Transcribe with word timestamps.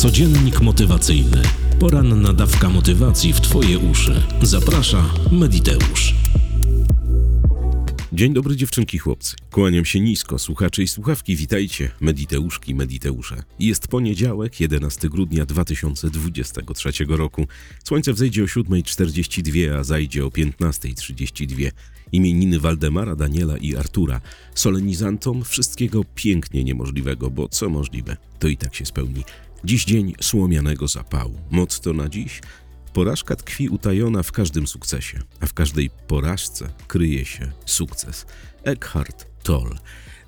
Codziennik 0.00 0.60
motywacyjny. 0.60 1.42
Poranna 1.80 2.32
dawka 2.32 2.68
motywacji 2.68 3.32
w 3.32 3.40
Twoje 3.40 3.78
uszy. 3.78 4.22
Zaprasza 4.42 5.04
Mediteusz. 5.32 6.14
Dzień 8.12 8.34
dobry 8.34 8.56
dziewczynki, 8.56 8.98
chłopcy. 8.98 9.36
Kłaniam 9.50 9.84
się 9.84 10.00
nisko, 10.00 10.38
słuchacze 10.38 10.82
i 10.82 10.88
słuchawki, 10.88 11.36
witajcie, 11.36 11.90
mediteuszki, 12.00 12.74
mediteusze. 12.74 13.42
Jest 13.58 13.88
poniedziałek, 13.88 14.60
11 14.60 15.08
grudnia 15.08 15.46
2023 15.46 16.90
roku. 17.08 17.46
Słońce 17.84 18.12
wzejdzie 18.12 18.42
o 18.42 18.46
7.42, 18.46 19.78
a 19.78 19.84
zajdzie 19.84 20.26
o 20.26 20.28
15.32. 20.28 21.70
Imieniny 22.12 22.60
Waldemara, 22.60 23.16
Daniela 23.16 23.56
i 23.56 23.76
Artura. 23.76 24.20
Solenizantom 24.54 25.44
wszystkiego 25.44 26.04
pięknie 26.14 26.64
niemożliwego, 26.64 27.30
bo 27.30 27.48
co 27.48 27.68
możliwe, 27.68 28.16
to 28.38 28.48
i 28.48 28.56
tak 28.56 28.74
się 28.74 28.86
spełni. 28.86 29.24
Dziś 29.64 29.84
dzień 29.84 30.14
słomianego 30.20 30.88
zapału. 30.88 31.40
Motto 31.50 31.92
na 31.92 32.08
dziś? 32.08 32.40
Porażka 32.92 33.36
tkwi 33.36 33.68
utajona 33.68 34.22
w 34.22 34.32
każdym 34.32 34.66
sukcesie, 34.66 35.18
a 35.40 35.46
w 35.46 35.54
każdej 35.54 35.90
porażce 36.06 36.72
kryje 36.88 37.24
się 37.24 37.52
sukces. 37.66 38.26
Eckhart 38.64 39.26
Tolle. 39.42 39.78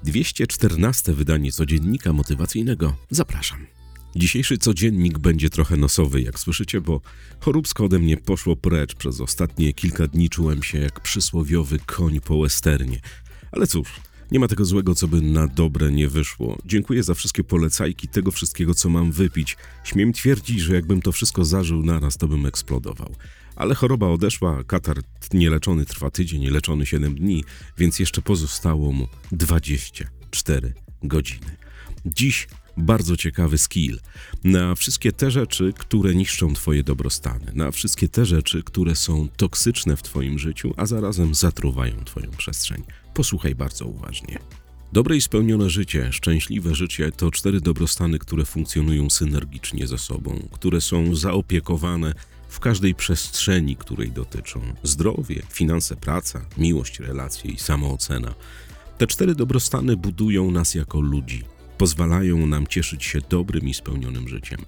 214 0.05 1.13
wydanie 1.13 1.53
codziennika 1.53 2.13
motywacyjnego. 2.13 2.97
Zapraszam. 3.11 3.67
Dzisiejszy 4.17 4.59
codziennik 4.59 5.19
będzie 5.19 5.51
trochę 5.51 5.77
nosowy, 5.77 6.23
jak 6.23 6.41
słyszycie, 6.41 6.81
bo 6.81 7.01
choróbsko 7.41 7.85
ode 7.85 7.99
mnie 7.99 8.17
poszło 8.17 8.57
precz. 8.57 8.95
Przez 8.95 9.21
ostatnie 9.21 9.73
kilka 9.73 10.07
dni 10.07 10.29
czułem 10.29 10.63
się 10.63 10.79
jak 10.79 11.01
przysłowiowy 11.01 11.79
koń 11.79 12.21
po 12.21 12.41
westernie. 12.41 13.01
Ale 13.53 13.67
cóż, 13.67 13.89
nie 14.33 14.41
ma 14.41 14.49
tego 14.49 14.65
złego, 14.65 14.95
co 14.95 15.09
by 15.09 15.21
na 15.21 15.49
dobre 15.49 15.93
nie 15.93 16.09
wyszło. 16.09 16.59
Dziękuję 16.65 17.03
za 17.03 17.15
wszystkie 17.15 17.45
polecajki 17.45 18.09
tego 18.09 18.31
wszystkiego, 18.31 18.75
co 18.75 18.89
mam 18.89 19.13
wypić. 19.13 19.57
Śmiem 19.85 20.13
twierdzić, 20.13 20.61
że 20.61 20.75
jakbym 20.75 21.03
to 21.03 21.13
wszystko 21.13 21.45
zażył 21.45 21.83
naraz, 21.83 22.17
to 22.17 22.29
bym 22.29 22.47
eksplodował. 22.47 23.15
Ale 23.57 23.75
choroba 23.75 24.09
odeszła, 24.09 24.65
katar 24.65 24.97
nieleczony 25.33 25.85
trwa 25.85 26.11
tydzień, 26.11 26.47
leczony 26.47 26.87
7 26.87 27.15
dni, 27.15 27.45
więc 27.79 27.99
jeszcze 27.99 28.23
pozostało 28.23 28.93
mu 28.93 29.09
24 29.33 30.75
godziny. 31.03 31.57
Dziś 32.07 32.49
bardzo 32.77 33.17
ciekawy 33.17 33.59
skill 33.59 33.99
na 34.45 34.75
wszystkie 34.75 35.13
te 35.13 35.31
rzeczy, 35.31 35.73
które 35.79 36.15
niszczą 36.15 36.55
Twoje 36.55 36.83
dobrostany, 36.83 37.53
na 37.55 37.71
wszystkie 37.71 38.09
te 38.09 38.27
rzeczy, 38.27 38.63
które 38.63 38.97
są 38.97 39.29
toksyczne 39.37 39.97
w 39.97 40.03
Twoim 40.03 40.39
życiu, 40.39 40.75
a 40.77 40.87
zarazem 40.87 41.35
zatruwają 41.35 42.05
Twoją 42.05 42.31
przestrzeń. 42.31 42.83
Posłuchaj 43.15 43.55
bardzo 43.55 43.87
uważnie. 43.87 44.39
Dobre 44.93 45.17
i 45.17 45.21
spełnione 45.21 45.71
życie, 45.71 46.13
szczęśliwe 46.13 46.75
życie 46.75 47.13
to 47.13 47.31
cztery 47.31 47.61
dobrostany, 47.61 48.19
które 48.19 48.45
funkcjonują 48.45 49.11
synergicznie 49.11 49.87
ze 49.87 49.99
sobą, 49.99 50.49
które 50.53 50.81
są 50.81 51.15
zaopiekowane 51.15 52.15
w 52.49 52.61
każdej 52.61 52.95
przestrzeni, 52.95 53.77
której 53.77 54.11
dotyczą. 54.11 54.61
Zdrowie, 54.83 55.43
finanse, 55.51 55.97
praca, 55.97 56.41
miłość, 56.59 57.01
relacje 57.01 57.51
i 57.51 57.59
samoocena. 57.59 58.35
Te 58.99 59.07
cztery 59.07 59.35
dobrostany 59.35 59.97
budują 59.97 60.51
nas 60.51 60.75
jako 60.75 61.01
ludzi, 61.01 61.43
pozwalają 61.79 62.47
nam 62.47 62.67
cieszyć 62.67 63.05
się 63.05 63.19
dobrym 63.29 63.69
i 63.69 63.75
spełnionym 63.75 64.29
życiem. 64.29 64.61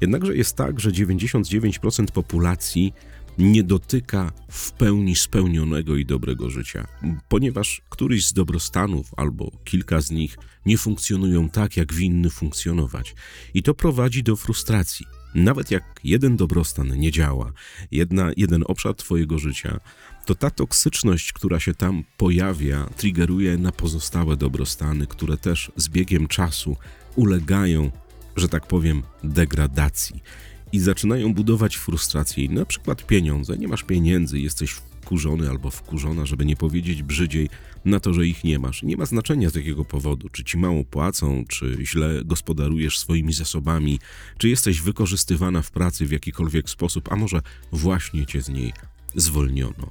Jednakże 0.00 0.36
jest 0.36 0.56
tak, 0.56 0.80
że 0.80 0.90
99% 0.90 2.06
populacji 2.06 2.92
nie 3.38 3.62
dotyka 3.62 4.32
w 4.50 4.72
pełni 4.72 5.16
spełnionego 5.16 5.96
i 5.96 6.06
dobrego 6.06 6.50
życia, 6.50 6.86
ponieważ 7.28 7.82
któryś 7.88 8.26
z 8.26 8.32
dobrostanów 8.32 9.10
albo 9.16 9.50
kilka 9.64 10.00
z 10.00 10.10
nich 10.10 10.38
nie 10.66 10.78
funkcjonują 10.78 11.48
tak, 11.48 11.76
jak 11.76 11.92
winny 11.92 12.30
funkcjonować. 12.30 13.14
I 13.54 13.62
to 13.62 13.74
prowadzi 13.74 14.22
do 14.22 14.36
frustracji. 14.36 15.06
Nawet 15.34 15.70
jak 15.70 16.00
jeden 16.04 16.36
dobrostan 16.36 16.98
nie 16.98 17.12
działa, 17.12 17.52
jedna, 17.90 18.30
jeden 18.36 18.64
obszar 18.66 18.94
Twojego 18.94 19.38
życia, 19.38 19.80
to 20.26 20.34
ta 20.34 20.50
toksyczność, 20.50 21.32
która 21.32 21.60
się 21.60 21.74
tam 21.74 22.04
pojawia, 22.16 22.86
triggeruje 22.96 23.58
na 23.58 23.72
pozostałe 23.72 24.36
dobrostany, 24.36 25.06
które 25.06 25.36
też 25.36 25.72
z 25.76 25.88
biegiem 25.88 26.28
czasu 26.28 26.76
ulegają, 27.16 27.90
że 28.36 28.48
tak 28.48 28.66
powiem, 28.66 29.02
degradacji 29.24 30.22
i 30.72 30.80
zaczynają 30.80 31.34
budować 31.34 31.76
frustrację. 31.76 32.48
Na 32.48 32.64
przykład 32.64 33.06
pieniądze. 33.06 33.58
Nie 33.58 33.68
masz 33.68 33.82
pieniędzy, 33.82 34.38
jesteś 34.38 34.70
wkurzony 34.70 35.50
albo 35.50 35.70
wkurzona, 35.70 36.26
żeby 36.26 36.46
nie 36.46 36.56
powiedzieć 36.56 37.02
brzydziej, 37.02 37.48
na 37.84 38.00
to, 38.00 38.14
że 38.14 38.26
ich 38.26 38.44
nie 38.44 38.58
masz. 38.58 38.82
Nie 38.82 38.96
ma 38.96 39.06
znaczenia 39.06 39.50
z 39.50 39.54
jakiego 39.54 39.84
powodu, 39.84 40.28
czy 40.28 40.44
ci 40.44 40.58
mało 40.58 40.84
płacą, 40.84 41.44
czy 41.48 41.78
źle 41.82 42.22
gospodarujesz 42.24 42.98
swoimi 42.98 43.32
zasobami, 43.32 43.98
czy 44.38 44.48
jesteś 44.48 44.80
wykorzystywana 44.80 45.62
w 45.62 45.70
pracy 45.70 46.06
w 46.06 46.12
jakikolwiek 46.12 46.70
sposób, 46.70 47.12
a 47.12 47.16
może 47.16 47.40
właśnie 47.72 48.26
cię 48.26 48.42
z 48.42 48.48
niej 48.48 48.72
zwolniono. 49.14 49.90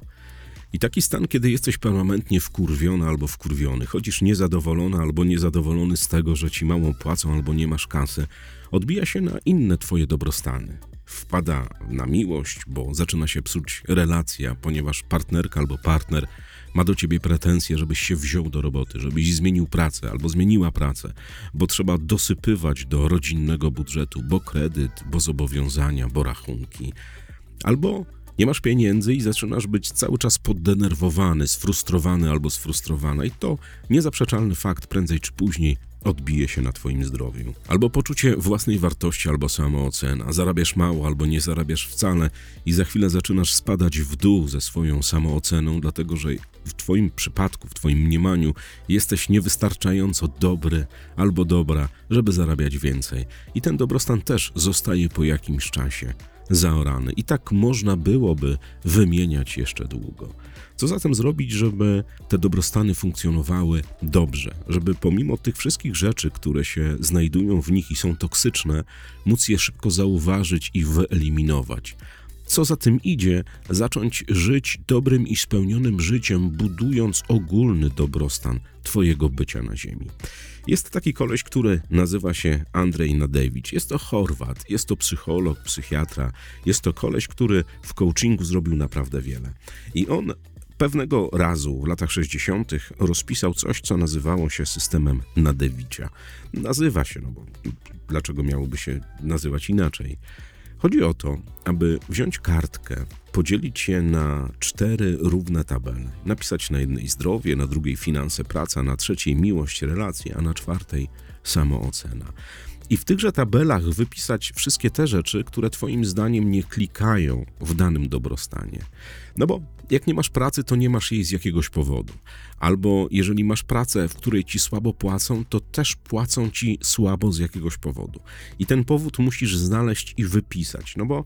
I 0.72 0.78
taki 0.78 1.02
stan, 1.02 1.28
kiedy 1.28 1.50
jesteś 1.50 1.78
permanentnie 1.78 2.40
wkurwiona 2.40 3.08
albo 3.08 3.26
wkurwiony, 3.26 3.86
chodzisz 3.86 4.22
niezadowolona 4.22 4.98
albo 4.98 5.24
niezadowolony 5.24 5.96
z 5.96 6.08
tego, 6.08 6.36
że 6.36 6.50
ci 6.50 6.64
mało 6.64 6.94
płacą 6.94 7.34
albo 7.34 7.54
nie 7.54 7.68
masz 7.68 7.86
kasy, 7.86 8.26
odbija 8.70 9.06
się 9.06 9.20
na 9.20 9.38
inne 9.44 9.78
twoje 9.78 10.06
dobrostany. 10.06 10.78
Wpada 11.04 11.68
na 11.88 12.06
miłość, 12.06 12.60
bo 12.66 12.94
zaczyna 12.94 13.26
się 13.26 13.42
psuć 13.42 13.82
relacja, 13.88 14.54
ponieważ 14.54 15.02
partnerka 15.02 15.60
albo 15.60 15.78
partner 15.78 16.26
ma 16.74 16.84
do 16.84 16.94
ciebie 16.94 17.20
pretensje, 17.20 17.78
żebyś 17.78 18.00
się 18.00 18.16
wziął 18.16 18.50
do 18.50 18.62
roboty, 18.62 19.00
żebyś 19.00 19.34
zmienił 19.34 19.66
pracę 19.66 20.10
albo 20.10 20.28
zmieniła 20.28 20.72
pracę, 20.72 21.12
bo 21.54 21.66
trzeba 21.66 21.98
dosypywać 21.98 22.86
do 22.86 23.08
rodzinnego 23.08 23.70
budżetu, 23.70 24.22
bo 24.22 24.40
kredyt, 24.40 25.04
bo 25.10 25.20
zobowiązania, 25.20 26.08
bo 26.08 26.22
rachunki. 26.22 26.92
Albo 27.64 28.06
nie 28.40 28.46
masz 28.46 28.60
pieniędzy 28.60 29.14
i 29.14 29.20
zaczynasz 29.20 29.66
być 29.66 29.92
cały 29.92 30.18
czas 30.18 30.38
poddenerwowany, 30.38 31.48
sfrustrowany 31.48 32.30
albo 32.30 32.50
sfrustrowana, 32.50 33.24
i 33.24 33.30
to 33.30 33.58
niezaprzeczalny 33.90 34.54
fakt 34.54 34.86
prędzej 34.86 35.20
czy 35.20 35.32
później 35.32 35.76
odbije 36.04 36.48
się 36.48 36.62
na 36.62 36.72
Twoim 36.72 37.04
zdrowiu. 37.04 37.54
Albo 37.68 37.90
poczucie 37.90 38.36
własnej 38.36 38.78
wartości, 38.78 39.28
albo 39.28 39.48
samoocena. 39.48 40.32
Zarabiasz 40.32 40.76
mało, 40.76 41.06
albo 41.06 41.26
nie 41.26 41.40
zarabiasz 41.40 41.88
wcale, 41.88 42.30
i 42.66 42.72
za 42.72 42.84
chwilę 42.84 43.10
zaczynasz 43.10 43.54
spadać 43.54 43.98
w 44.00 44.16
dół 44.16 44.48
ze 44.48 44.60
swoją 44.60 45.02
samooceną, 45.02 45.80
dlatego 45.80 46.16
że 46.16 46.28
w 46.64 46.74
Twoim 46.74 47.10
przypadku, 47.10 47.68
w 47.68 47.74
Twoim 47.74 47.98
mniemaniu 47.98 48.54
jesteś 48.88 49.28
niewystarczająco 49.28 50.28
dobry 50.28 50.86
albo 51.16 51.44
dobra, 51.44 51.88
żeby 52.10 52.32
zarabiać 52.32 52.78
więcej. 52.78 53.24
I 53.54 53.60
ten 53.60 53.76
dobrostan 53.76 54.22
też 54.22 54.52
zostaje 54.54 55.08
po 55.08 55.24
jakimś 55.24 55.70
czasie 55.70 56.14
zaorany. 56.50 57.12
I 57.12 57.24
tak 57.24 57.52
można 57.52 57.96
byłoby 57.96 58.58
wymieniać 58.84 59.56
jeszcze 59.56 59.84
długo. 59.84 60.34
Co 60.76 60.88
zatem 60.88 61.14
zrobić, 61.14 61.50
żeby 61.52 62.04
te 62.28 62.38
dobrostany 62.38 62.94
funkcjonowały 62.94 63.82
dobrze, 64.02 64.54
żeby 64.68 64.94
pomimo 64.94 65.36
tych 65.36 65.56
wszystkich 65.56 65.96
rzeczy, 65.96 66.30
które 66.30 66.64
się 66.64 66.96
znajdują 67.00 67.62
w 67.62 67.72
nich 67.72 67.90
i 67.90 67.96
są 67.96 68.16
toksyczne, 68.16 68.84
móc 69.24 69.48
je 69.48 69.58
szybko 69.58 69.90
zauważyć 69.90 70.70
i 70.74 70.84
wyeliminować? 70.84 71.96
Co 72.50 72.64
za 72.64 72.76
tym 72.76 73.02
idzie, 73.02 73.44
zacząć 73.68 74.24
żyć 74.28 74.78
dobrym 74.86 75.26
i 75.26 75.36
spełnionym 75.36 76.00
życiem, 76.00 76.50
budując 76.50 77.22
ogólny 77.28 77.90
dobrostan 77.90 78.60
Twojego 78.82 79.28
bycia 79.28 79.62
na 79.62 79.76
Ziemi. 79.76 80.06
Jest 80.66 80.90
taki 80.90 81.12
koleś, 81.12 81.42
który 81.42 81.80
nazywa 81.90 82.34
się 82.34 82.64
Andrzej 82.72 83.14
Nadewicz. 83.14 83.72
Jest 83.72 83.88
to 83.88 83.98
Chorwat, 83.98 84.70
jest 84.70 84.86
to 84.86 84.96
psycholog, 84.96 85.62
psychiatra. 85.62 86.32
Jest 86.66 86.80
to 86.80 86.92
koleś, 86.92 87.28
który 87.28 87.64
w 87.82 87.94
coachingu 87.94 88.44
zrobił 88.44 88.76
naprawdę 88.76 89.20
wiele. 89.20 89.52
I 89.94 90.08
on 90.08 90.32
pewnego 90.78 91.30
razu 91.32 91.80
w 91.80 91.86
latach 91.86 92.12
60. 92.12 92.72
rozpisał 92.98 93.54
coś, 93.54 93.80
co 93.80 93.96
nazywało 93.96 94.50
się 94.50 94.66
systemem 94.66 95.22
Nadewicza. 95.36 96.10
Nazywa 96.52 97.04
się, 97.04 97.20
no 97.20 97.28
bo 97.28 97.46
dlaczego 98.08 98.42
miałoby 98.42 98.76
się 98.76 99.00
nazywać 99.20 99.70
inaczej? 99.70 100.18
Chodzi 100.82 101.02
o 101.02 101.14
to, 101.14 101.38
aby 101.64 101.98
wziąć 102.08 102.38
kartkę, 102.38 103.04
podzielić 103.32 103.88
je 103.88 104.02
na 104.02 104.48
cztery 104.58 105.16
równe 105.20 105.64
tabele, 105.64 106.10
napisać 106.24 106.70
na 106.70 106.80
jednej 106.80 107.08
zdrowie, 107.08 107.56
na 107.56 107.66
drugiej 107.66 107.96
finanse, 107.96 108.44
praca, 108.44 108.82
na 108.82 108.96
trzeciej 108.96 109.36
miłość, 109.36 109.82
relacje, 109.82 110.36
a 110.36 110.40
na 110.40 110.54
czwartej 110.54 111.08
samoocena. 111.44 112.32
I 112.90 112.96
w 112.96 113.04
tychże 113.04 113.32
tabelach 113.32 113.82
wypisać 113.82 114.52
wszystkie 114.56 114.90
te 114.90 115.06
rzeczy, 115.06 115.44
które 115.44 115.70
Twoim 115.70 116.04
zdaniem 116.04 116.50
nie 116.50 116.62
klikają 116.62 117.46
w 117.60 117.74
danym 117.74 118.08
dobrostanie. 118.08 118.78
No 119.36 119.46
bo 119.46 119.60
jak 119.90 120.06
nie 120.06 120.14
masz 120.14 120.30
pracy, 120.30 120.64
to 120.64 120.76
nie 120.76 120.90
masz 120.90 121.12
jej 121.12 121.24
z 121.24 121.30
jakiegoś 121.30 121.68
powodu. 121.68 122.12
Albo 122.58 123.08
jeżeli 123.10 123.44
masz 123.44 123.62
pracę, 123.62 124.08
w 124.08 124.14
której 124.14 124.44
ci 124.44 124.58
słabo 124.58 124.94
płacą, 124.94 125.44
to 125.44 125.60
też 125.60 125.96
płacą 125.96 126.50
ci 126.50 126.78
słabo 126.82 127.32
z 127.32 127.38
jakiegoś 127.38 127.76
powodu. 127.76 128.20
I 128.58 128.66
ten 128.66 128.84
powód 128.84 129.18
musisz 129.18 129.56
znaleźć 129.56 130.14
i 130.16 130.24
wypisać. 130.24 130.96
No 130.96 131.06
bo 131.06 131.24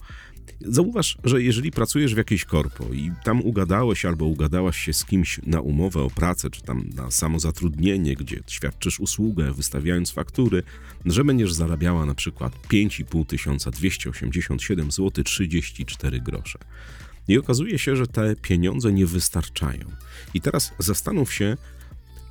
Zauważ, 0.60 1.18
że 1.24 1.42
jeżeli 1.42 1.70
pracujesz 1.70 2.14
w 2.14 2.18
jakiejś 2.18 2.44
korpo 2.44 2.84
i 2.92 3.10
tam 3.24 3.40
ugadałeś 3.40 4.04
albo 4.04 4.24
ugadałaś 4.24 4.78
się 4.78 4.92
z 4.92 5.04
kimś 5.04 5.40
na 5.46 5.60
umowę 5.60 6.02
o 6.02 6.10
pracę, 6.10 6.50
czy 6.50 6.62
tam 6.62 6.90
na 6.94 7.10
samozatrudnienie, 7.10 8.14
gdzie 8.14 8.40
świadczysz 8.46 9.00
usługę, 9.00 9.52
wystawiając 9.52 10.10
faktury, 10.10 10.62
że 11.06 11.24
będziesz 11.24 11.52
zarabiała 11.52 12.06
na 12.06 12.14
przykład 12.14 12.52
5,5 12.68 13.26
tysiąca 13.26 13.70
287 13.70 14.90
zł 14.90 15.24
34 15.24 16.20
grosze. 16.20 16.58
I 17.28 17.38
okazuje 17.38 17.78
się, 17.78 17.96
że 17.96 18.06
te 18.06 18.36
pieniądze 18.36 18.92
nie 18.92 19.06
wystarczają. 19.06 19.84
I 20.34 20.40
teraz 20.40 20.72
zastanów 20.78 21.34
się, 21.34 21.56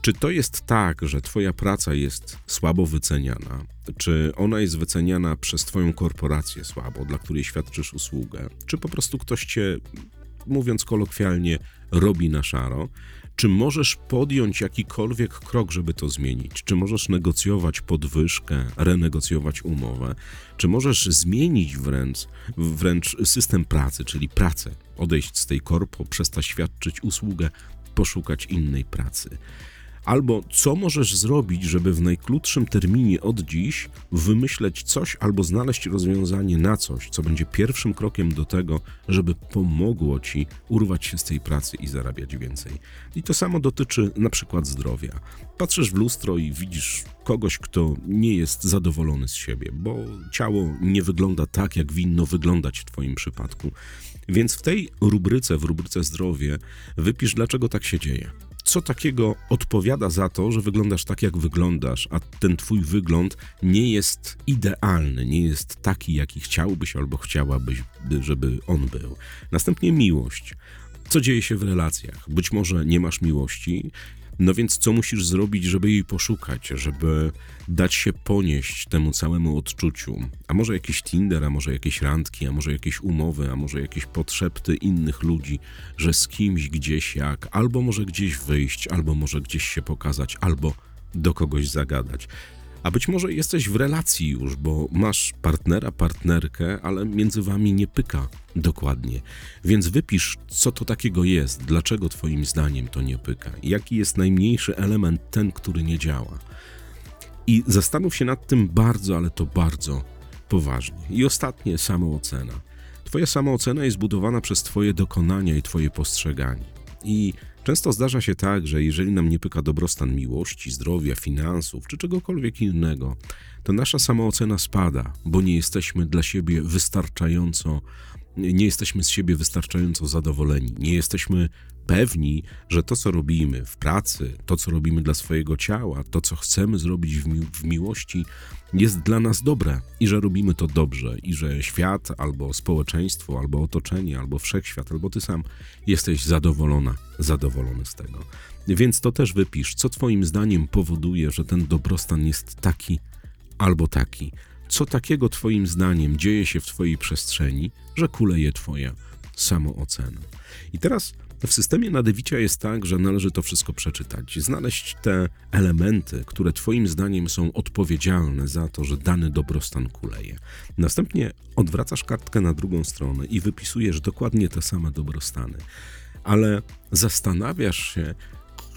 czy 0.04 0.14
to 0.14 0.30
jest 0.30 0.66
tak, 0.66 1.02
że 1.02 1.22
Twoja 1.22 1.54
praca 1.54 1.94
jest 1.94 2.38
słabo 2.48 2.86
wyceniana? 2.86 3.66
Czy 3.98 4.32
ona 4.36 4.60
jest 4.60 4.78
wyceniana 4.78 5.36
przez 5.36 5.66
Twoją 5.66 5.94
korporację 5.94 6.64
słabo, 6.64 7.06
dla 7.06 7.18
której 7.18 7.44
świadczysz 7.44 7.94
usługę? 7.94 8.50
Czy 8.66 8.78
po 8.78 8.90
prostu 8.90 9.18
ktoś 9.18 9.46
Cię, 9.46 9.78
mówiąc 10.48 10.86
kolokwialnie, 10.86 11.60
robi 11.92 12.30
na 12.30 12.44
szaro? 12.44 12.90
Czy 13.36 13.48
możesz 13.48 13.96
podjąć 13.96 14.62
jakikolwiek 14.62 15.34
krok, 15.34 15.72
żeby 15.72 15.94
to 15.94 16.10
zmienić? 16.10 16.64
Czy 16.64 16.76
możesz 16.76 17.10
negocjować 17.10 17.82
podwyżkę, 17.82 18.66
renegocjować 18.78 19.66
umowę? 19.66 20.16
Czy 20.58 20.68
możesz 20.68 21.06
zmienić 21.06 21.78
wręcz, 21.78 22.28
wręcz 22.58 23.18
system 23.26 23.66
pracy, 23.66 24.06
czyli 24.06 24.30
pracę, 24.30 24.72
odejść 24.98 25.38
z 25.38 25.46
tej 25.46 25.60
korpo, 25.60 26.06
przestać 26.06 26.46
świadczyć 26.46 27.04
usługę, 27.04 27.50
poszukać 27.96 28.46
innej 28.46 28.86
pracy? 28.86 29.38
Albo 30.06 30.44
co 30.52 30.76
możesz 30.76 31.16
zrobić, 31.16 31.64
żeby 31.64 31.94
w 31.94 32.02
najkrótszym 32.02 32.66
terminie 32.66 33.22
od 33.22 33.40
dziś 33.40 33.90
wymyśleć 34.12 34.84
coś 34.84 35.18
albo 35.20 35.44
znaleźć 35.44 35.86
rozwiązanie 35.86 36.58
na 36.58 36.78
coś, 36.78 37.10
co 37.10 37.22
będzie 37.22 37.46
pierwszym 37.46 37.94
krokiem 37.94 38.34
do 38.34 38.46
tego, 38.46 38.80
żeby 39.08 39.36
pomogło 39.36 40.20
ci 40.20 40.48
urwać 40.70 41.06
się 41.06 41.18
z 41.18 41.24
tej 41.24 41.40
pracy 41.40 41.78
i 41.78 41.88
zarabiać 41.88 42.38
więcej. 42.38 42.72
I 43.16 43.24
to 43.24 43.34
samo 43.34 43.60
dotyczy 43.60 44.12
na 44.18 44.30
przykład 44.30 44.68
zdrowia. 44.68 45.20
Patrzysz 45.58 45.92
w 45.92 45.96
lustro 45.96 46.38
i 46.38 46.52
widzisz 46.52 47.04
kogoś, 47.24 47.58
kto 47.58 47.96
nie 48.08 48.36
jest 48.36 48.64
zadowolony 48.64 49.28
z 49.28 49.34
siebie, 49.34 49.70
bo 49.74 49.96
ciało 50.32 50.78
nie 50.82 51.04
wygląda 51.04 51.46
tak, 51.46 51.76
jak 51.76 51.92
winno 51.92 52.26
wyglądać 52.26 52.80
w 52.80 52.86
Twoim 52.86 53.16
przypadku. 53.16 53.72
Więc 54.30 54.56
w 54.56 54.62
tej 54.62 54.90
rubryce, 55.02 55.58
w 55.58 55.64
rubryce 55.64 56.04
zdrowie, 56.04 56.58
wypisz, 56.98 57.34
dlaczego 57.34 57.70
tak 57.70 57.84
się 57.84 58.00
dzieje 58.00 58.32
co 58.64 58.82
takiego 58.82 59.36
odpowiada 59.50 60.10
za 60.10 60.30
to, 60.30 60.52
że 60.52 60.62
wyglądasz 60.62 61.06
tak, 61.06 61.22
jak 61.22 61.38
wyglądasz, 61.38 62.08
a 62.12 62.20
ten 62.20 62.58
twój 62.58 62.82
wygląd 62.82 63.38
nie 63.64 63.92
jest 63.92 64.38
idealny, 64.48 65.26
nie 65.26 65.42
jest 65.42 65.82
taki, 65.82 66.14
jaki 66.14 66.40
chciałbyś 66.40 66.96
albo 66.96 67.18
chciałabyś, 67.18 67.84
żeby 68.20 68.60
on 68.68 68.88
był. 68.88 69.16
Następnie 69.52 69.92
miłość. 69.92 70.56
Co 71.10 71.22
dzieje 71.22 71.42
się 71.42 71.56
w 71.56 71.64
relacjach? 71.64 72.30
Być 72.30 72.52
może 72.52 72.86
nie 72.86 73.00
masz 73.00 73.22
miłości, 73.22 73.92
no 74.40 74.54
więc 74.54 74.78
co 74.78 74.94
musisz 74.94 75.26
zrobić, 75.26 75.64
żeby 75.64 75.92
jej 75.92 76.04
poszukać, 76.04 76.68
żeby 76.68 77.32
dać 77.68 77.94
się 77.94 78.14
ponieść 78.14 78.88
temu 78.88 79.12
całemu 79.12 79.58
odczuciu? 79.58 80.30
A 80.48 80.54
może 80.54 80.74
jakiś 80.74 81.04
Tinder, 81.04 81.44
a 81.44 81.50
może 81.50 81.74
jakieś 81.74 82.02
randki, 82.02 82.48
a 82.48 82.52
może 82.52 82.72
jakieś 82.72 83.02
umowy, 83.02 83.52
a 83.52 83.56
może 83.56 83.82
jakieś 83.82 84.06
podszepty 84.06 84.76
innych 84.76 85.24
ludzi, 85.24 85.60
że 85.98 86.14
z 86.14 86.28
kimś 86.28 86.70
gdzieś 86.70 87.16
jak, 87.16 87.48
albo 87.52 87.82
może 87.82 88.06
gdzieś 88.06 88.38
wyjść, 88.38 88.88
albo 88.88 89.16
może 89.16 89.42
gdzieś 89.42 89.64
się 89.64 89.82
pokazać, 89.82 90.38
albo 90.42 90.74
do 91.16 91.34
kogoś 91.34 91.70
zagadać. 91.70 92.28
A 92.84 92.92
być 92.92 93.08
może 93.08 93.34
jesteś 93.34 93.70
w 93.70 93.76
relacji 93.76 94.30
już, 94.30 94.56
bo 94.56 94.88
masz 94.92 95.34
partnera, 95.42 95.92
partnerkę, 95.92 96.82
ale 96.82 97.06
między 97.06 97.42
wami 97.42 97.74
nie 97.74 97.88
pyka 97.88 98.28
dokładnie. 98.56 99.22
Więc 99.64 99.88
wypisz, 99.88 100.38
co 100.48 100.72
to 100.72 100.86
takiego 100.86 101.24
jest, 101.24 101.64
dlaczego 101.64 102.10
Twoim 102.10 102.46
zdaniem 102.46 102.88
to 102.88 103.02
nie 103.02 103.18
pyka, 103.18 103.52
jaki 103.64 103.96
jest 103.96 104.18
najmniejszy 104.18 104.78
element 104.78 105.22
ten, 105.32 105.52
który 105.52 105.84
nie 105.84 106.00
działa. 106.00 106.40
I 107.48 107.64
zastanów 107.68 108.16
się 108.16 108.26
nad 108.26 108.48
tym 108.48 108.68
bardzo, 108.68 109.18
ale 109.18 109.30
to 109.30 109.46
bardzo 109.46 110.04
poważnie. 110.50 110.98
I 111.10 111.26
ostatnie, 111.26 111.78
samoocena. 111.78 112.54
Twoja 113.04 113.26
samoocena 113.26 113.86
jest 113.86 113.98
budowana 113.98 114.42
przez 114.42 114.64
Twoje 114.64 114.94
dokonania 114.94 115.56
i 115.56 115.62
Twoje 115.62 115.90
postrzeganie. 115.90 116.66
I 117.04 117.34
Często 117.64 117.92
zdarza 117.92 118.22
się 118.22 118.36
tak, 118.36 118.68
że 118.68 118.84
jeżeli 118.84 119.12
nam 119.12 119.30
nie 119.30 119.40
pyka 119.40 119.62
dobrostan 119.62 120.16
miłości, 120.16 120.72
zdrowia, 120.72 121.16
finansów 121.16 121.88
czy 121.88 121.98
czegokolwiek 121.98 122.62
innego, 122.62 123.16
to 123.64 123.74
nasza 123.74 124.00
samoocena 124.00 124.58
spada, 124.58 125.14
bo 125.26 125.42
nie 125.42 125.56
jesteśmy 125.56 126.06
dla 126.06 126.24
siebie 126.24 126.62
wystarczająco, 126.62 127.82
nie 128.38 128.66
jesteśmy 128.66 129.04
z 129.04 129.10
siebie 129.10 129.36
wystarczająco 129.36 130.08
zadowoleni, 130.08 130.76
nie 130.78 130.94
jesteśmy 130.94 131.50
pewni, 131.86 132.44
że 132.70 132.84
to, 132.84 132.96
co 132.96 133.12
robimy 133.12 133.66
w 133.66 133.78
pracy, 133.78 134.38
to, 134.46 134.58
co 134.58 134.72
robimy 134.72 135.02
dla 135.02 135.14
swojego 135.14 135.58
ciała, 135.58 136.04
to, 136.04 136.22
co 136.22 136.36
chcemy 136.36 136.80
zrobić 136.80 137.18
w, 137.18 137.28
mi 137.28 137.40
w 137.54 137.64
miłości, 137.64 138.26
jest 138.74 139.00
dla 139.00 139.20
nas 139.20 139.44
dobre 139.44 139.82
i 140.00 140.08
że 140.08 140.20
robimy 140.20 140.54
to 140.54 140.68
dobrze, 140.68 141.18
i 141.24 141.34
że 141.34 141.64
świat, 141.64 142.12
albo 142.18 142.54
społeczeństwo, 142.54 143.40
albo 143.40 143.64
otoczenie, 143.64 144.20
albo 144.20 144.40
wszechświat, 144.40 144.92
albo 144.92 145.10
ty 145.10 145.22
sam 145.22 145.44
jesteś 145.88 146.26
zadowolona, 146.26 146.96
zadowolony 147.20 147.86
z 147.86 147.96
tego. 147.96 148.20
Więc 148.68 149.02
to 149.02 149.12
też 149.12 149.34
wypisz, 149.34 149.76
co 149.76 149.90
Twoim 149.90 150.26
zdaniem 150.26 150.68
powoduje, 150.68 151.32
że 151.32 151.46
ten 151.46 151.68
dobrostan 151.68 152.28
jest 152.28 152.56
taki 152.56 153.00
albo 153.58 153.88
taki. 153.88 154.32
Co 154.74 154.86
takiego 154.86 155.30
Twoim 155.30 155.68
zdaniem 155.68 156.18
dzieje 156.18 156.46
się 156.46 156.60
w 156.60 156.66
Twojej 156.66 156.98
przestrzeni, 156.98 157.72
że 157.96 158.08
kuleje 158.08 158.54
Twoja 158.54 158.94
samoocena. 159.36 160.22
I 160.74 160.80
teraz 160.80 161.14
w 161.48 161.54
systemie 161.54 161.92
nadewicia 161.92 162.40
jest 162.40 162.62
tak, 162.62 162.86
że 162.86 162.98
należy 162.98 163.32
to 163.32 163.42
wszystko 163.42 163.74
przeczytać, 163.74 164.40
znaleźć 164.40 164.96
te 165.02 165.30
elementy, 165.52 166.24
które 166.26 166.54
Twoim 166.54 166.88
zdaniem 166.88 167.30
są 167.30 167.54
odpowiedzialne 167.54 168.48
za 168.48 168.68
to, 168.68 168.84
że 168.84 168.98
dany 168.98 169.30
dobrostan 169.30 169.90
kuleje. 169.90 170.38
Następnie 170.78 171.32
odwracasz 171.56 172.04
kartkę 172.04 172.42
na 172.42 172.54
drugą 172.54 172.84
stronę 172.84 173.26
i 173.26 173.40
wypisujesz 173.40 174.02
dokładnie 174.02 174.50
te 174.50 174.62
same 174.62 174.92
dobrostany, 174.92 175.58
ale 176.24 176.62
zastanawiasz 176.92 177.94
się, 177.94 178.16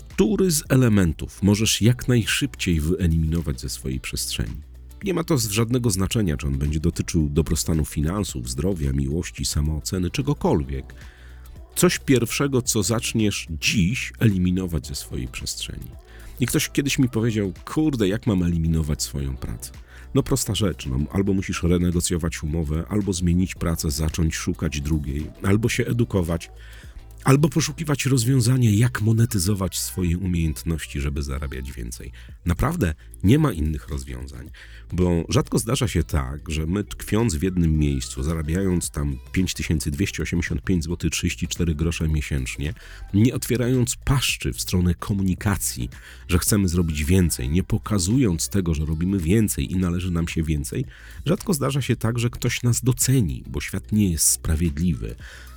który 0.08 0.50
z 0.50 0.62
elementów 0.69 1.42
możesz 1.42 1.82
jak 1.82 2.08
najszybciej 2.08 2.81
wyeliminować 2.81 3.60
ze 3.60 3.69
swojej 3.69 4.00
przestrzeni. 4.00 4.75
Nie 5.04 5.14
ma 5.14 5.25
to 5.25 5.38
żadnego 5.38 5.90
znaczenia, 5.90 6.37
czy 6.37 6.46
on 6.46 6.58
będzie 6.58 6.81
dotyczył 6.81 7.28
dobrostanu 7.28 7.84
finansów, 7.84 8.50
zdrowia, 8.50 8.93
miłości, 8.93 9.44
samooceny, 9.44 10.10
czegokolwiek 10.10 10.94
coś 11.76 11.98
pierwszego, 11.98 12.62
co 12.62 12.82
zaczniesz 12.82 13.46
dziś 13.60 14.12
eliminować 14.19 14.87
ze 14.87 14.94
swojej 14.94 15.28
przestrzeni. 15.28 15.90
I 16.40 16.46
ktoś 16.46 16.69
kiedyś 16.69 16.98
mi 16.98 17.08
powiedział: 17.08 17.52
Kurde, 17.64 18.08
jak 18.08 18.26
mam 18.26 18.43
eliminować 18.43 19.02
swoją 19.02 19.37
pracę? 19.37 19.72
No 20.14 20.22
prosta 20.22 20.54
rzecz, 20.54 20.87
no, 20.87 20.99
albo 21.12 21.35
musisz 21.35 21.62
renegocjować 21.62 22.42
umowę, 22.42 22.85
albo 22.88 23.12
zmienić 23.12 23.54
pracę, 23.54 23.90
zacząć 23.90 24.35
szukać 24.35 24.80
drugiej, 24.80 25.30
albo 25.42 25.68
się 25.68 25.87
edukować, 25.87 26.50
albo 27.26 27.49
poszukiwać 27.49 28.06
rozwiązania, 28.06 28.71
jak 28.71 29.00
monetyzować 29.00 29.78
swoje 29.78 30.18
umiejętności, 30.18 31.00
żeby 31.00 31.23
zarabiać 31.23 31.73
więcej. 31.73 32.12
Naprawdę 32.45 32.95
nie 33.25 33.38
ma 33.38 33.52
innych 33.52 33.88
rozwiązań, 33.88 34.50
bo 34.92 35.25
rzadko 35.28 35.59
zdarza 35.59 35.88
się 35.88 36.04
tak, 36.04 36.50
że 36.50 36.66
my 36.66 36.85
tkwiąc 36.85 37.35
w 37.35 37.42
jednym 37.42 37.78
miejscu, 37.78 38.23
zarabiając 38.23 38.90
tam 38.90 39.18
5285 39.33 40.85
zł 40.85 41.11
34 41.11 41.75
grosze 41.75 42.09
miesięcznie, 42.09 42.75
nie 43.14 43.35
otwierając 43.35 43.97
paszczy 43.97 44.52
w 44.52 44.61
stronę 44.61 44.95
komunikacji, 44.95 45.88
że 46.28 46.38
chcemy 46.38 46.68
zrobić 46.68 47.04
więcej, 47.04 47.49
nie 47.49 47.62
pokazując 47.62 48.49
tego, 48.49 48.75
że 48.75 48.85
robimy 48.85 49.18
więcej 49.18 49.73
i 49.73 49.76
należy 49.76 50.11
nam 50.11 50.28
się 50.28 50.42
więcej, 50.42 50.85
rzadko 51.26 51.54
zdarza 51.54 51.83
się 51.83 51.97
tak, 51.97 52.18
że 52.18 52.30
ktoś 52.30 52.62
nas 52.62 52.80
doceni, 52.83 53.45
bo 53.47 53.61
świat 53.61 53.92
nie 53.92 54.11
jest 54.11 54.28
sprawiedliwy 54.28 55.16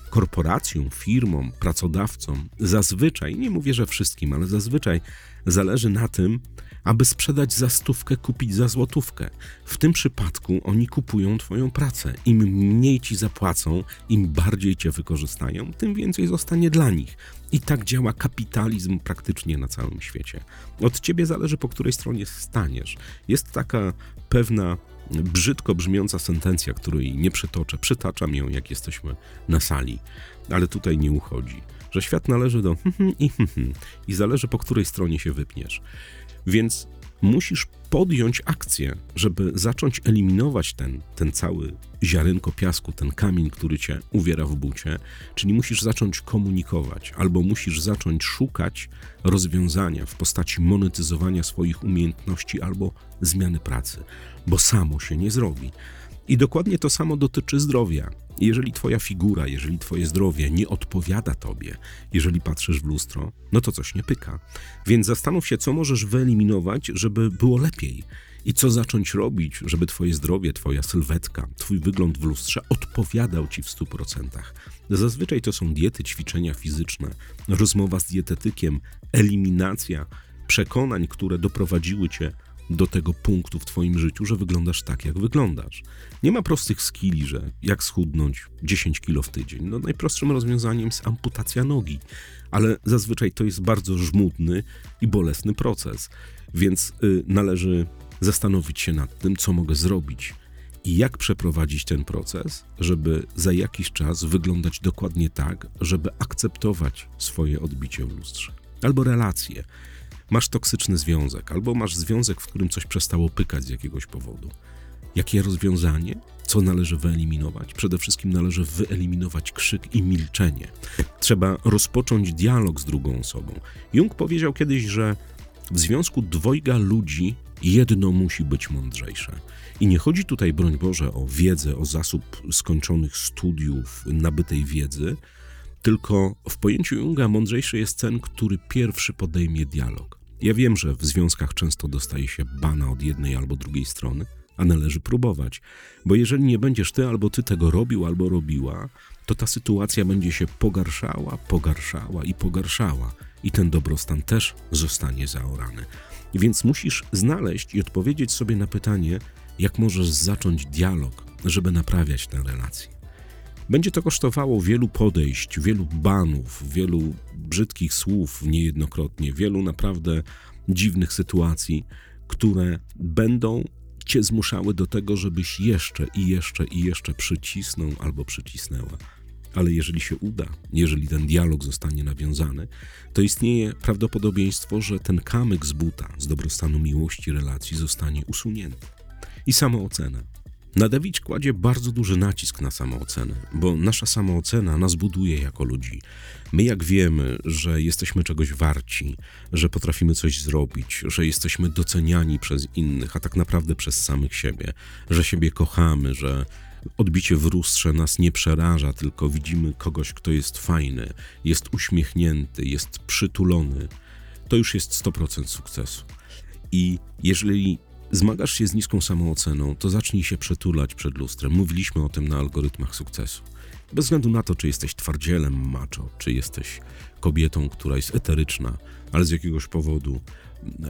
korporacjom, 0.09 0.89
firmom, 0.89 1.51
pracodawcom 1.59 2.49
zazwyczaj, 2.59 3.35
nie 3.35 3.49
mówię, 3.49 3.73
że 3.73 3.85
wszystkim, 3.85 4.33
ale 4.33 4.47
zazwyczaj 4.47 5.01
zależy 5.45 5.89
na 5.89 6.07
tym, 6.07 6.39
aby 6.83 7.05
sprzedać 7.05 7.53
za 7.53 7.69
stówkę, 7.69 8.17
kupić 8.17 8.53
za 8.55 8.67
złotówkę. 8.67 9.29
W 9.65 9.77
tym 9.77 9.93
przypadku 9.93 10.61
oni 10.63 10.87
kupują 10.87 11.37
Twoją 11.37 11.71
pracę. 11.71 12.13
Im 12.25 12.37
mniej 12.37 12.99
Ci 12.99 13.15
zapłacą, 13.15 13.83
im 14.09 14.27
bardziej 14.27 14.75
Cię 14.75 14.91
wykorzystają, 14.91 15.73
tym 15.73 15.93
więcej 15.93 16.27
zostanie 16.27 16.69
dla 16.69 16.89
nich. 16.89 17.17
I 17.51 17.59
tak 17.59 17.85
działa 17.85 18.13
kapitalizm 18.13 18.99
praktycznie 18.99 19.57
na 19.57 19.67
całym 19.67 20.01
świecie. 20.01 20.43
Od 20.81 20.99
Ciebie 20.99 21.25
zależy, 21.25 21.57
po 21.57 21.69
której 21.69 21.93
stronie 21.93 22.25
staniesz. 22.25 22.97
Jest 23.27 23.51
taka 23.51 23.93
pewna 24.29 24.77
brzydko 25.11 25.75
brzmiąca 25.75 26.19
sentencja, 26.19 26.73
której 26.73 27.17
nie 27.17 27.31
przytoczę. 27.31 27.77
Przytaczam 27.77 28.35
ją, 28.35 28.49
jak 28.49 28.69
jesteśmy 28.69 29.15
na 29.47 29.59
sali, 29.59 29.99
ale 30.49 30.67
tutaj 30.67 30.97
nie 30.97 31.11
uchodzi. 31.11 31.61
Że 31.91 32.01
świat 32.01 32.27
należy 32.27 32.61
do 32.61 32.75
i 33.19 33.29
i 34.07 34.13
zależy 34.13 34.47
po 34.47 34.57
której 34.57 34.85
stronie 34.85 35.19
się 35.19 35.33
wypniesz. 35.33 35.81
Więc 36.47 36.87
musisz 37.21 37.67
podjąć 37.89 38.41
akcję, 38.45 38.95
żeby 39.15 39.51
zacząć 39.55 40.01
eliminować 40.05 40.73
ten, 40.73 41.01
ten 41.15 41.31
cały 41.31 41.73
ziarenko 42.03 42.51
piasku, 42.51 42.91
ten 42.91 43.11
kamień, 43.11 43.49
który 43.49 43.79
cię 43.79 43.99
uwiera 44.11 44.45
w 44.45 44.55
bucie, 44.55 44.99
czyli 45.35 45.53
musisz 45.53 45.81
zacząć 45.81 46.21
komunikować, 46.21 47.13
albo 47.17 47.41
musisz 47.41 47.81
zacząć 47.81 48.23
szukać 48.23 48.89
rozwiązania 49.23 50.05
w 50.05 50.15
postaci 50.15 50.61
monetyzowania 50.61 51.43
swoich 51.43 51.83
umiejętności 51.83 52.61
albo 52.61 52.91
zmiany 53.21 53.59
pracy, 53.59 54.03
bo 54.47 54.57
samo 54.57 54.99
się 54.99 55.17
nie 55.17 55.31
zrobi. 55.31 55.71
I 56.29 56.37
dokładnie 56.37 56.79
to 56.79 56.89
samo 56.89 57.17
dotyczy 57.17 57.59
zdrowia. 57.59 58.09
Jeżeli 58.41 58.71
twoja 58.71 58.99
figura, 58.99 59.47
jeżeli 59.47 59.79
twoje 59.79 60.05
zdrowie 60.05 60.51
nie 60.51 60.67
odpowiada 60.67 61.35
tobie, 61.35 61.77
jeżeli 62.13 62.41
patrzysz 62.41 62.81
w 62.81 62.85
lustro, 62.85 63.31
no 63.51 63.61
to 63.61 63.71
coś 63.71 63.95
nie 63.95 64.03
pyka. 64.03 64.39
Więc 64.87 65.07
zastanów 65.07 65.47
się, 65.47 65.57
co 65.57 65.73
możesz 65.73 66.05
wyeliminować, 66.05 66.91
żeby 66.93 67.29
było 67.29 67.57
lepiej. 67.57 68.03
I 68.45 68.53
co 68.53 68.69
zacząć 68.69 69.13
robić, 69.13 69.59
żeby 69.65 69.85
twoje 69.85 70.13
zdrowie, 70.13 70.53
twoja 70.53 70.83
sylwetka, 70.83 71.47
twój 71.57 71.79
wygląd 71.79 72.17
w 72.17 72.23
lustrze 72.23 72.61
odpowiadał 72.69 73.47
ci 73.47 73.63
w 73.63 73.67
100%. 73.67 74.27
Zazwyczaj 74.89 75.41
to 75.41 75.53
są 75.53 75.73
diety, 75.73 76.03
ćwiczenia 76.03 76.53
fizyczne, 76.53 77.09
rozmowa 77.47 77.99
z 77.99 78.05
dietetykiem, 78.05 78.79
eliminacja 79.11 80.05
przekonań, 80.47 81.07
które 81.07 81.37
doprowadziły 81.37 82.09
cię 82.09 82.31
do 82.69 82.87
tego 82.87 83.13
punktu 83.13 83.59
w 83.59 83.65
Twoim 83.65 83.99
życiu, 83.99 84.25
że 84.25 84.35
wyglądasz 84.35 84.83
tak, 84.83 85.05
jak 85.05 85.19
wyglądasz. 85.19 85.83
Nie 86.23 86.31
ma 86.31 86.41
prostych 86.41 86.81
skilli, 86.81 87.27
że 87.27 87.51
jak 87.63 87.83
schudnąć 87.83 88.45
10 88.63 88.99
kilo 88.99 89.21
w 89.21 89.29
tydzień. 89.29 89.63
No, 89.63 89.79
najprostszym 89.79 90.31
rozwiązaniem 90.31 90.85
jest 90.85 91.07
amputacja 91.07 91.63
nogi, 91.63 91.99
ale 92.51 92.77
zazwyczaj 92.83 93.31
to 93.31 93.43
jest 93.43 93.61
bardzo 93.61 93.97
żmudny 93.97 94.63
i 95.01 95.07
bolesny 95.07 95.53
proces, 95.53 96.09
więc 96.53 96.93
y, 97.03 97.23
należy 97.27 97.87
zastanowić 98.21 98.79
się 98.79 98.93
nad 98.93 99.19
tym, 99.19 99.35
co 99.35 99.53
mogę 99.53 99.75
zrobić 99.75 100.33
i 100.83 100.97
jak 100.97 101.17
przeprowadzić 101.17 101.85
ten 101.85 102.05
proces, 102.05 102.65
żeby 102.79 103.23
za 103.35 103.51
jakiś 103.51 103.91
czas 103.91 104.23
wyglądać 104.23 104.79
dokładnie 104.79 105.29
tak, 105.29 105.67
żeby 105.81 106.09
akceptować 106.19 107.07
swoje 107.17 107.61
odbicie 107.61 108.05
w 108.05 108.17
lustrze 108.17 108.51
albo 108.81 109.03
relacje 109.03 109.63
masz 110.29 110.49
toksyczny 110.49 110.97
związek, 110.97 111.51
albo 111.51 111.75
masz 111.75 111.95
związek, 111.95 112.41
w 112.41 112.47
którym 112.47 112.69
coś 112.69 112.85
przestało 112.85 113.29
pykać 113.29 113.63
z 113.63 113.69
jakiegoś 113.69 114.05
powodu. 114.05 114.49
Jakie 115.15 115.41
rozwiązanie? 115.41 116.15
Co 116.47 116.61
należy 116.61 116.97
wyeliminować? 116.97 117.73
Przede 117.73 117.97
wszystkim 117.97 118.33
należy 118.33 118.63
wyeliminować 118.63 119.51
krzyk 119.51 119.95
i 119.95 120.01
milczenie. 120.01 120.67
Trzeba 121.19 121.57
rozpocząć 121.65 122.33
dialog 122.33 122.81
z 122.81 122.85
drugą 122.85 123.19
osobą. 123.19 123.59
Jung 123.93 124.15
powiedział 124.15 124.53
kiedyś, 124.53 124.83
że 124.83 125.15
w 125.71 125.79
związku 125.79 126.21
dwojga 126.21 126.77
ludzi 126.77 127.35
jedno 127.61 128.11
musi 128.11 128.43
być 128.43 128.69
mądrzejsze. 128.69 129.39
I 129.79 129.87
nie 129.87 129.97
chodzi 129.97 130.25
tutaj, 130.25 130.53
broń 130.53 130.77
Boże, 130.77 131.13
o 131.13 131.25
wiedzę, 131.27 131.77
o 131.77 131.85
zasób 131.85 132.41
skończonych 132.51 133.17
studiów, 133.17 134.03
nabytej 134.05 134.65
wiedzy, 134.65 135.15
tylko 135.81 136.35
w 136.49 136.57
pojęciu 136.57 136.95
Junga 136.95 137.27
mądrzejszy 137.27 137.77
jest 137.77 137.99
ten, 137.99 138.19
który 138.19 138.57
pierwszy 138.69 139.13
podejmie 139.13 139.65
dialog. 139.65 140.18
Ja 140.41 140.53
wiem, 140.53 140.77
że 140.77 140.95
w 140.95 141.05
związkach 141.05 141.53
często 141.53 141.87
dostaje 141.87 142.27
się 142.27 142.45
bana 142.45 142.91
od 142.91 143.01
jednej 143.01 143.35
albo 143.35 143.55
drugiej 143.55 143.85
strony, 143.85 144.25
a 144.57 144.65
należy 144.65 144.99
próbować, 144.99 145.61
bo 146.05 146.15
jeżeli 146.15 146.43
nie 146.43 146.59
będziesz 146.59 146.91
ty 146.91 147.07
albo 147.07 147.29
ty 147.29 147.43
tego 147.43 147.71
robił 147.71 148.05
albo 148.05 148.29
robiła, 148.29 148.89
to 149.25 149.35
ta 149.35 149.47
sytuacja 149.47 150.05
będzie 150.05 150.31
się 150.31 150.47
pogarszała, 150.47 151.37
pogarszała 151.37 152.23
i 152.23 152.33
pogarszała, 152.33 153.13
i 153.43 153.51
ten 153.51 153.69
dobrostan 153.69 154.21
też 154.21 154.55
zostanie 154.71 155.27
zaorany. 155.27 155.85
Więc 156.33 156.63
musisz 156.63 157.03
znaleźć 157.11 157.75
i 157.75 157.81
odpowiedzieć 157.81 158.31
sobie 158.31 158.55
na 158.55 158.67
pytanie, 158.67 159.19
jak 159.59 159.79
możesz 159.79 160.09
zacząć 160.09 160.65
dialog, 160.65 161.23
żeby 161.45 161.71
naprawiać 161.71 162.27
tę 162.27 162.43
relację. 162.45 162.98
Będzie 163.69 163.91
to 163.91 164.01
kosztowało 164.01 164.61
wielu 164.61 164.87
podejść, 164.87 165.59
wielu 165.59 165.85
banów, 165.85 166.63
wielu 166.69 167.13
brzydkich 167.35 167.93
słów 167.93 168.41
niejednokrotnie, 168.41 169.33
wielu 169.33 169.63
naprawdę 169.63 170.23
dziwnych 170.69 171.13
sytuacji, 171.13 171.85
które 172.27 172.79
będą 172.95 173.63
cię 174.05 174.23
zmuszały 174.23 174.73
do 174.73 174.87
tego, 174.87 175.17
żebyś 175.17 175.59
jeszcze 175.59 176.07
i 176.15 176.27
jeszcze 176.27 176.65
i 176.65 176.83
jeszcze 176.83 177.13
przycisnął 177.13 177.89
albo 177.99 178.25
przycisnęła. 178.25 178.97
Ale 179.55 179.71
jeżeli 179.71 179.99
się 179.99 180.15
uda, 180.15 180.45
jeżeli 180.73 181.07
ten 181.07 181.27
dialog 181.27 181.63
zostanie 181.63 182.03
nawiązany, 182.03 182.67
to 183.13 183.21
istnieje 183.21 183.73
prawdopodobieństwo, 183.73 184.81
że 184.81 184.99
ten 184.99 185.21
kamyk 185.21 185.65
z 185.65 185.73
buta, 185.73 186.09
z 186.17 186.27
dobrostanu 186.27 186.79
miłości 186.79 187.31
relacji 187.31 187.77
zostanie 187.77 188.25
usunięty. 188.25 188.87
I 189.45 189.53
samoocena. 189.53 190.38
Nadewicz 190.75 191.21
kładzie 191.21 191.53
bardzo 191.53 191.91
duży 191.91 192.17
nacisk 192.17 192.61
na 192.61 192.71
samoocenę, 192.71 193.35
bo 193.53 193.75
nasza 193.75 194.05
samoocena 194.05 194.77
nas 194.77 194.95
buduje 194.95 195.41
jako 195.41 195.63
ludzi. 195.63 196.01
My, 196.51 196.63
jak 196.63 196.83
wiemy, 196.83 197.37
że 197.45 197.81
jesteśmy 197.81 198.23
czegoś 198.23 198.53
warci, 198.53 199.15
że 199.53 199.69
potrafimy 199.69 200.15
coś 200.15 200.41
zrobić, 200.41 201.03
że 201.07 201.25
jesteśmy 201.25 201.69
doceniani 201.69 202.39
przez 202.39 202.67
innych, 202.75 203.15
a 203.15 203.19
tak 203.19 203.35
naprawdę 203.35 203.75
przez 203.75 204.03
samych 204.03 204.35
siebie, 204.35 204.73
że 205.09 205.23
siebie 205.23 205.51
kochamy, 205.51 206.13
że 206.13 206.45
odbicie 206.97 207.35
w 207.35 207.53
lustrze 207.53 207.93
nas 207.93 208.19
nie 208.19 208.31
przeraża, 208.31 208.93
tylko 208.93 209.29
widzimy 209.29 209.73
kogoś, 209.77 210.13
kto 210.13 210.31
jest 210.31 210.57
fajny, 210.57 211.13
jest 211.43 211.73
uśmiechnięty, 211.73 212.65
jest 212.65 212.99
przytulony, 212.99 213.87
to 214.47 214.55
już 214.55 214.73
jest 214.73 215.05
100% 215.05 215.47
sukcesu. 215.47 216.05
I 216.71 216.99
jeżeli 217.23 217.79
zmagasz 218.11 218.53
się 218.53 218.67
z 218.67 218.73
niską 218.73 219.01
samooceną, 219.01 219.75
to 219.75 219.89
zacznij 219.89 220.23
się 220.23 220.37
przetulać 220.37 220.95
przed 220.95 221.17
lustrem. 221.17 221.51
Mówiliśmy 221.51 222.03
o 222.03 222.09
tym 222.09 222.27
na 222.27 222.37
algorytmach 222.37 222.95
sukcesu. 222.95 223.41
Bez 223.93 224.05
względu 224.05 224.29
na 224.29 224.43
to, 224.43 224.55
czy 224.55 224.67
jesteś 224.67 224.95
twardzielem 224.95 225.69
macho, 225.69 226.09
czy 226.17 226.31
jesteś 226.31 226.81
kobietą, 227.19 227.69
która 227.69 227.95
jest 227.95 228.15
eteryczna, 228.15 228.77
ale 229.11 229.25
z 229.25 229.29
jakiegoś 229.29 229.67
powodu 229.67 230.21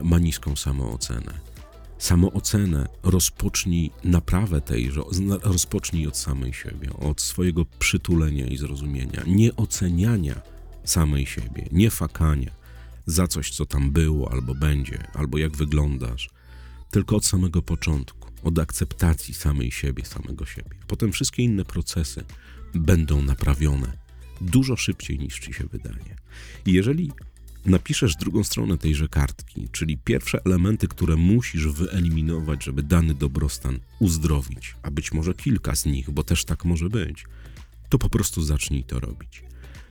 ma 0.02 0.18
niską 0.18 0.56
samoocenę. 0.56 1.50
Samoocenę 1.98 2.88
rozpocznij 3.02 3.90
naprawę 4.04 4.60
tejże, 4.60 5.02
rozpocznij 5.42 6.06
od 6.06 6.16
samej 6.16 6.52
siebie, 6.52 6.90
od 6.98 7.20
swojego 7.20 7.64
przytulenia 7.78 8.46
i 8.46 8.56
zrozumienia, 8.56 9.22
nie 9.26 9.56
oceniania 9.56 10.40
samej 10.84 11.26
siebie, 11.26 11.68
nie 11.72 11.90
fakania 11.90 12.50
za 13.06 13.26
coś, 13.26 13.50
co 13.50 13.66
tam 13.66 13.90
było 13.90 14.32
albo 14.32 14.54
będzie, 14.54 15.06
albo 15.14 15.38
jak 15.38 15.56
wyglądasz, 15.56 16.30
tylko 16.90 17.16
od 17.16 17.26
samego 17.26 17.62
początku, 17.62 18.28
od 18.42 18.58
akceptacji 18.58 19.34
samej 19.34 19.70
siebie, 19.70 20.04
samego 20.04 20.46
siebie. 20.46 20.70
Potem 20.86 21.12
wszystkie 21.12 21.42
inne 21.42 21.64
procesy 21.64 22.24
będą 22.74 23.22
naprawione 23.22 23.92
dużo 24.40 24.76
szybciej 24.76 25.18
niż 25.18 25.38
ci 25.38 25.54
się 25.54 25.64
wydaje. 25.64 26.16
I 26.66 26.72
jeżeli 26.72 27.12
napiszesz 27.66 28.16
drugą 28.16 28.44
stronę 28.44 28.78
tejże 28.78 29.08
kartki, 29.08 29.68
czyli 29.72 29.98
pierwsze 29.98 30.38
elementy, 30.44 30.88
które 30.88 31.16
musisz 31.16 31.68
wyeliminować, 31.68 32.64
żeby 32.64 32.82
dany 32.82 33.14
dobrostan 33.14 33.80
uzdrowić, 33.98 34.76
a 34.82 34.90
być 34.90 35.12
może 35.12 35.34
kilka 35.34 35.76
z 35.76 35.86
nich, 35.86 36.10
bo 36.10 36.24
też 36.24 36.44
tak 36.44 36.64
może 36.64 36.88
być, 36.88 37.24
to 37.88 37.98
po 37.98 38.10
prostu 38.10 38.42
zacznij 38.42 38.84
to 38.84 39.00
robić. 39.00 39.42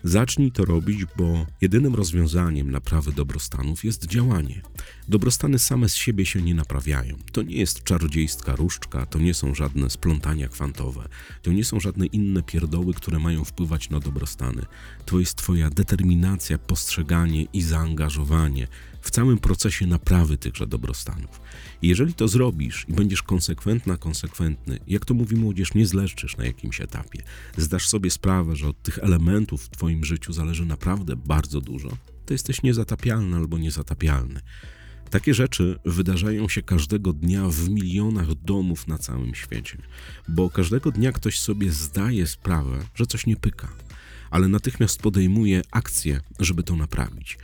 Zacznij 0.03 0.51
to 0.51 0.65
robić, 0.65 1.05
bo 1.17 1.45
jedynym 1.61 1.95
rozwiązaniem 1.95 2.71
naprawy 2.71 3.11
dobrostanów 3.11 3.83
jest 3.83 4.05
działanie. 4.05 4.61
Dobrostany 5.07 5.59
same 5.59 5.89
z 5.89 5.95
siebie 5.95 6.25
się 6.25 6.41
nie 6.41 6.55
naprawiają. 6.55 7.17
To 7.31 7.41
nie 7.41 7.55
jest 7.55 7.83
czarodziejska 7.83 8.55
różdżka, 8.55 9.05
to 9.05 9.19
nie 9.19 9.33
są 9.33 9.55
żadne 9.55 9.89
splątania 9.89 10.47
kwantowe, 10.47 11.09
to 11.41 11.51
nie 11.51 11.65
są 11.65 11.79
żadne 11.79 12.05
inne 12.05 12.43
pierdoły, 12.43 12.93
które 12.93 13.19
mają 13.19 13.43
wpływać 13.43 13.89
na 13.89 13.99
dobrostany. 13.99 14.65
To 15.05 15.19
jest 15.19 15.35
Twoja 15.35 15.69
determinacja, 15.69 16.57
postrzeganie 16.57 17.43
i 17.43 17.61
zaangażowanie 17.61 18.67
w 19.01 19.11
całym 19.11 19.37
procesie 19.37 19.87
naprawy 19.87 20.37
tychże 20.37 20.67
dobrostanów. 20.67 21.41
I 21.81 21.87
jeżeli 21.87 22.13
to 22.13 22.27
zrobisz 22.27 22.85
i 22.87 22.93
będziesz 22.93 23.23
konsekwentna, 23.23 23.97
konsekwentny, 23.97 24.79
jak 24.87 25.05
to 25.05 25.13
mówi 25.13 25.35
młodzież, 25.35 25.73
nie 25.73 25.85
zleszczysz 25.85 26.37
na 26.37 26.45
jakimś 26.45 26.81
etapie, 26.81 27.23
zdasz 27.57 27.87
sobie 27.87 28.09
sprawę, 28.09 28.55
że 28.55 28.67
od 28.67 28.83
tych 28.83 28.99
elementów 28.99 29.63
w 29.63 29.69
Twoim 29.69 30.05
życiu 30.05 30.33
zależy 30.33 30.65
naprawdę 30.65 31.15
bardzo 31.15 31.61
dużo, 31.61 31.97
to 32.25 32.33
jesteś 32.33 32.63
niezatapialny 32.63 33.37
albo 33.37 33.57
niezatapialny. 33.57 34.41
Takie 35.09 35.33
rzeczy 35.33 35.79
wydarzają 35.85 36.49
się 36.49 36.61
każdego 36.61 37.13
dnia 37.13 37.47
w 37.49 37.69
milionach 37.69 38.35
domów 38.35 38.87
na 38.87 38.97
całym 38.97 39.35
świecie, 39.35 39.77
bo 40.27 40.49
każdego 40.49 40.91
dnia 40.91 41.11
ktoś 41.11 41.39
sobie 41.39 41.71
zdaje 41.71 42.27
sprawę, 42.27 42.79
że 42.95 43.05
coś 43.05 43.25
nie 43.25 43.35
pyka, 43.35 43.69
ale 44.31 44.47
natychmiast 44.47 45.01
podejmuje 45.01 45.61
akcję, 45.71 46.21
żeby 46.39 46.63
to 46.63 46.75
naprawić. 46.75 47.37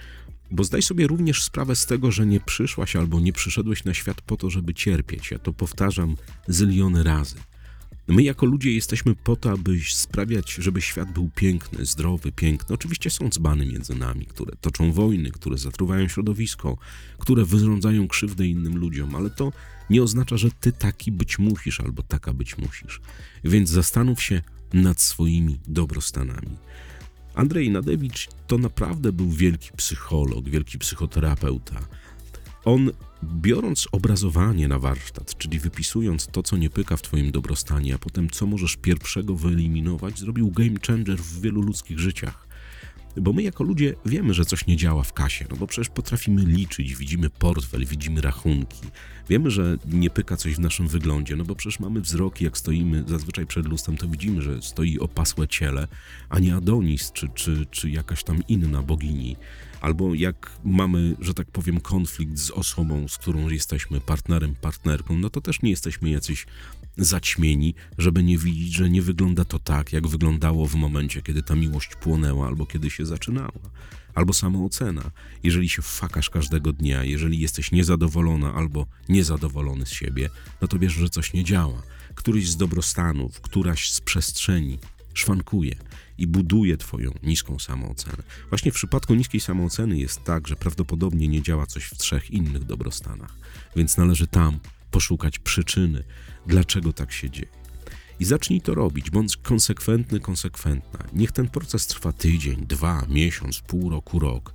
Bo 0.51 0.63
zdaj 0.63 0.81
sobie 0.81 1.07
również 1.07 1.43
sprawę 1.43 1.75
z 1.75 1.85
tego, 1.85 2.11
że 2.11 2.25
nie 2.25 2.39
przyszłaś 2.39 2.95
albo 2.95 3.19
nie 3.19 3.33
przyszedłeś 3.33 3.83
na 3.83 3.93
świat 3.93 4.21
po 4.21 4.37
to, 4.37 4.49
żeby 4.49 4.73
cierpieć. 4.73 5.31
Ja 5.31 5.39
to 5.39 5.53
powtarzam 5.53 6.15
zyliony 6.47 7.03
razy. 7.03 7.35
My 8.07 8.23
jako 8.23 8.45
ludzie 8.45 8.71
jesteśmy 8.71 9.15
po 9.15 9.35
to, 9.35 9.51
aby 9.51 9.79
sprawiać, 9.89 10.53
żeby 10.53 10.81
świat 10.81 11.13
był 11.13 11.29
piękny, 11.35 11.85
zdrowy, 11.85 12.31
piękny. 12.31 12.75
Oczywiście 12.75 13.09
są 13.09 13.29
dzbany 13.29 13.65
między 13.65 13.95
nami, 13.95 14.25
które 14.25 14.55
toczą 14.61 14.91
wojny, 14.91 15.31
które 15.31 15.57
zatruwają 15.57 16.07
środowisko, 16.07 16.77
które 17.17 17.45
wyrządzają 17.45 18.07
krzywdę 18.07 18.47
innym 18.47 18.77
ludziom, 18.77 19.15
ale 19.15 19.29
to 19.29 19.51
nie 19.89 20.03
oznacza, 20.03 20.37
że 20.37 20.51
ty 20.51 20.71
taki 20.71 21.11
być 21.11 21.39
musisz 21.39 21.79
albo 21.79 22.03
taka 22.03 22.33
być 22.33 22.57
musisz. 22.57 23.01
Więc 23.43 23.69
zastanów 23.69 24.21
się 24.21 24.41
nad 24.73 25.01
swoimi 25.01 25.59
dobrostanami. 25.67 26.57
Andrzej 27.35 27.71
Nadewicz 27.71 28.27
to 28.47 28.57
naprawdę 28.57 29.11
był 29.11 29.29
wielki 29.29 29.69
psycholog, 29.77 30.49
wielki 30.49 30.77
psychoterapeuta. 30.77 31.79
On, 32.65 32.91
biorąc 33.23 33.87
obrazowanie 33.91 34.67
na 34.67 34.79
warsztat, 34.79 35.37
czyli 35.37 35.59
wypisując 35.59 36.27
to, 36.27 36.43
co 36.43 36.57
nie 36.57 36.69
pyka 36.69 36.97
w 36.97 37.01
Twoim 37.01 37.31
dobrostanie, 37.31 37.95
a 37.95 37.97
potem 37.97 38.29
co 38.29 38.45
możesz 38.45 38.75
pierwszego 38.75 39.35
wyeliminować, 39.35 40.19
zrobił 40.19 40.51
game 40.51 40.79
changer 40.87 41.17
w 41.17 41.41
wielu 41.41 41.61
ludzkich 41.61 41.99
życiach. 41.99 42.44
Bo 43.17 43.33
my 43.33 43.43
jako 43.43 43.63
ludzie 43.63 43.95
wiemy, 44.05 44.33
że 44.33 44.45
coś 44.45 44.67
nie 44.67 44.77
działa 44.77 45.03
w 45.03 45.13
kasie, 45.13 45.45
no 45.49 45.55
bo 45.55 45.67
przecież 45.67 45.89
potrafimy 45.89 46.41
liczyć, 46.45 46.95
widzimy 46.95 47.29
portfel, 47.29 47.85
widzimy 47.85 48.21
rachunki. 48.21 48.81
Wiemy, 49.29 49.51
że 49.51 49.77
nie 49.91 50.09
pyka 50.09 50.37
coś 50.37 50.55
w 50.55 50.59
naszym 50.59 50.87
wyglądzie, 50.87 51.35
no 51.35 51.45
bo 51.45 51.55
przecież 51.55 51.79
mamy 51.79 52.01
wzroki, 52.01 52.45
jak 52.45 52.57
stoimy 52.57 53.03
zazwyczaj 53.07 53.45
przed 53.45 53.65
lustrem, 53.65 53.97
to 53.97 54.07
widzimy, 54.07 54.41
że 54.41 54.61
stoi 54.61 54.99
opasłe 54.99 55.47
ciele, 55.47 55.87
a 56.29 56.39
nie 56.39 56.55
Adonis 56.55 57.11
czy, 57.11 57.29
czy, 57.29 57.65
czy 57.71 57.89
jakaś 57.89 58.23
tam 58.23 58.43
inna 58.47 58.81
bogini. 58.81 59.35
Albo 59.81 60.13
jak 60.13 60.51
mamy, 60.63 61.15
że 61.19 61.33
tak 61.33 61.51
powiem, 61.51 61.81
konflikt 61.81 62.37
z 62.37 62.51
osobą, 62.51 63.07
z 63.07 63.17
którą 63.17 63.49
jesteśmy 63.49 64.01
partnerem, 64.01 64.55
partnerką, 64.55 65.17
no 65.17 65.29
to 65.29 65.41
też 65.41 65.61
nie 65.61 65.69
jesteśmy 65.69 66.09
jacyś 66.09 66.45
zaćmieni, 66.97 67.75
żeby 67.97 68.23
nie 68.23 68.37
widzieć, 68.37 68.73
że 68.73 68.89
nie 68.89 69.01
wygląda 69.01 69.45
to 69.45 69.59
tak, 69.59 69.93
jak 69.93 70.07
wyglądało 70.07 70.67
w 70.67 70.75
momencie, 70.75 71.21
kiedy 71.21 71.43
ta 71.43 71.55
miłość 71.55 71.95
płonęła 71.95 72.47
albo 72.47 72.65
kiedy 72.65 72.89
się 72.89 73.05
zaczynała. 73.05 73.51
Albo 74.15 74.33
samoocena. 74.33 75.11
Jeżeli 75.43 75.69
się 75.69 75.81
fakasz 75.81 76.29
każdego 76.29 76.73
dnia, 76.73 77.03
jeżeli 77.03 77.39
jesteś 77.39 77.71
niezadowolona 77.71 78.53
albo 78.53 78.85
niezadowolony 79.09 79.85
z 79.85 79.91
siebie, 79.91 80.29
no 80.61 80.67
to 80.67 80.79
wiesz, 80.79 80.93
że 80.93 81.09
coś 81.09 81.33
nie 81.33 81.43
działa. 81.43 81.81
Któryś 82.15 82.49
z 82.49 82.57
dobrostanów, 82.57 83.41
któraś 83.41 83.91
z 83.91 84.01
przestrzeni 84.01 84.79
szwankuje 85.13 85.75
i 86.17 86.27
buduje 86.27 86.77
Twoją 86.77 87.11
niską 87.23 87.59
samoocenę. 87.59 88.23
Właśnie 88.49 88.71
w 88.71 88.75
przypadku 88.75 89.15
niskiej 89.15 89.41
samooceny 89.41 89.97
jest 89.97 90.23
tak, 90.23 90.47
że 90.47 90.55
prawdopodobnie 90.55 91.27
nie 91.27 91.41
działa 91.41 91.65
coś 91.65 91.85
w 91.85 91.97
trzech 91.97 92.31
innych 92.31 92.63
dobrostanach, 92.63 93.35
więc 93.75 93.97
należy 93.97 94.27
tam 94.27 94.59
poszukać 94.95 95.39
przyczyny, 95.39 96.03
dlaczego 96.47 96.93
tak 96.93 97.11
się 97.11 97.29
dzieje. 97.29 97.47
I 98.19 98.25
zacznij 98.25 98.61
to 98.61 98.75
robić, 98.75 99.09
bądź 99.09 99.37
konsekwentny, 99.37 100.19
konsekwentna. 100.19 100.99
Niech 101.13 101.31
ten 101.31 101.49
proces 101.49 101.87
trwa 101.87 102.11
tydzień, 102.11 102.65
dwa, 102.65 103.05
miesiąc, 103.09 103.59
pół 103.59 103.89
roku, 103.89 104.19
rok, 104.19 104.53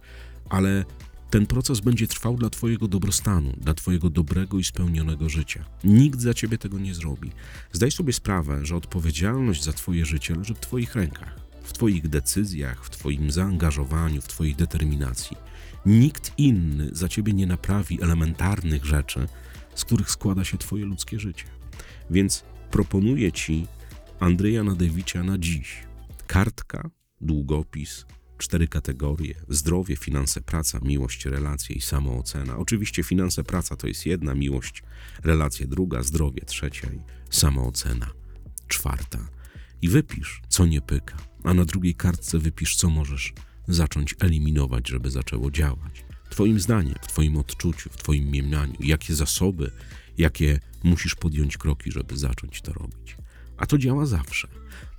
ale 0.50 0.84
ten 1.30 1.46
proces 1.46 1.80
będzie 1.80 2.06
trwał 2.06 2.36
dla 2.36 2.50
Twojego 2.50 2.88
dobrostanu, 2.88 3.52
dla 3.56 3.74
Twojego 3.74 4.10
dobrego 4.10 4.58
i 4.58 4.64
spełnionego 4.64 5.28
życia. 5.28 5.64
Nikt 5.84 6.20
za 6.20 6.34
Ciebie 6.34 6.58
tego 6.58 6.78
nie 6.78 6.94
zrobi. 6.94 7.30
Zdaj 7.72 7.90
sobie 7.90 8.12
sprawę, 8.12 8.66
że 8.66 8.76
odpowiedzialność 8.76 9.64
za 9.64 9.72
Twoje 9.72 10.04
życie 10.04 10.34
leży 10.34 10.54
w 10.54 10.60
Twoich 10.60 10.94
rękach, 10.94 11.40
w 11.62 11.72
Twoich 11.72 12.08
decyzjach, 12.08 12.84
w 12.84 12.90
Twoim 12.90 13.30
zaangażowaniu, 13.30 14.20
w 14.20 14.28
Twojej 14.28 14.54
determinacji. 14.54 15.36
Nikt 15.86 16.32
inny 16.38 16.88
za 16.92 17.08
Ciebie 17.08 17.32
nie 17.32 17.46
naprawi 17.46 18.02
elementarnych 18.02 18.84
rzeczy, 18.84 19.28
z 19.74 19.84
których 19.84 20.10
składa 20.10 20.44
się 20.44 20.58
Twoje 20.58 20.84
ludzkie 20.84 21.20
życie. 21.20 21.44
Więc 22.10 22.44
proponuję 22.70 23.32
Ci 23.32 23.66
Andrzeja 24.20 24.64
Nadewicza 24.64 25.22
na 25.22 25.38
dziś. 25.38 25.82
Kartka, 26.26 26.90
długopis, 27.20 28.06
cztery 28.38 28.68
kategorie: 28.68 29.34
zdrowie, 29.48 29.96
finanse, 29.96 30.40
praca, 30.40 30.78
miłość, 30.82 31.24
relacje 31.24 31.76
i 31.76 31.80
samoocena. 31.80 32.56
Oczywiście 32.56 33.02
finanse, 33.02 33.44
praca 33.44 33.76
to 33.76 33.86
jest 33.86 34.06
jedna, 34.06 34.34
miłość, 34.34 34.82
relacje 35.24 35.66
druga, 35.66 36.02
zdrowie 36.02 36.42
trzecia 36.42 36.88
i 36.92 37.00
samoocena 37.30 38.10
czwarta. 38.68 39.18
I 39.82 39.88
wypisz, 39.88 40.42
co 40.48 40.66
nie 40.66 40.80
pyka, 40.80 41.16
a 41.44 41.54
na 41.54 41.64
drugiej 41.64 41.94
kartce 41.94 42.38
wypisz, 42.38 42.76
co 42.76 42.90
możesz 42.90 43.32
zacząć 43.68 44.14
eliminować, 44.20 44.88
żeby 44.88 45.10
zaczęło 45.10 45.50
działać. 45.50 46.04
Twoim 46.30 46.60
zdaniem, 46.60 46.94
w 47.02 47.06
Twoim 47.06 47.36
odczuciu, 47.36 47.90
w 47.90 47.96
Twoim 47.96 48.24
mniemaniu, 48.24 48.76
jakie 48.80 49.14
zasoby, 49.14 49.70
jakie 50.18 50.60
musisz 50.82 51.14
podjąć 51.14 51.56
kroki, 51.56 51.92
żeby 51.92 52.16
zacząć 52.16 52.62
to 52.62 52.72
robić. 52.72 53.16
A 53.56 53.66
to 53.66 53.78
działa 53.78 54.06
zawsze. 54.06 54.48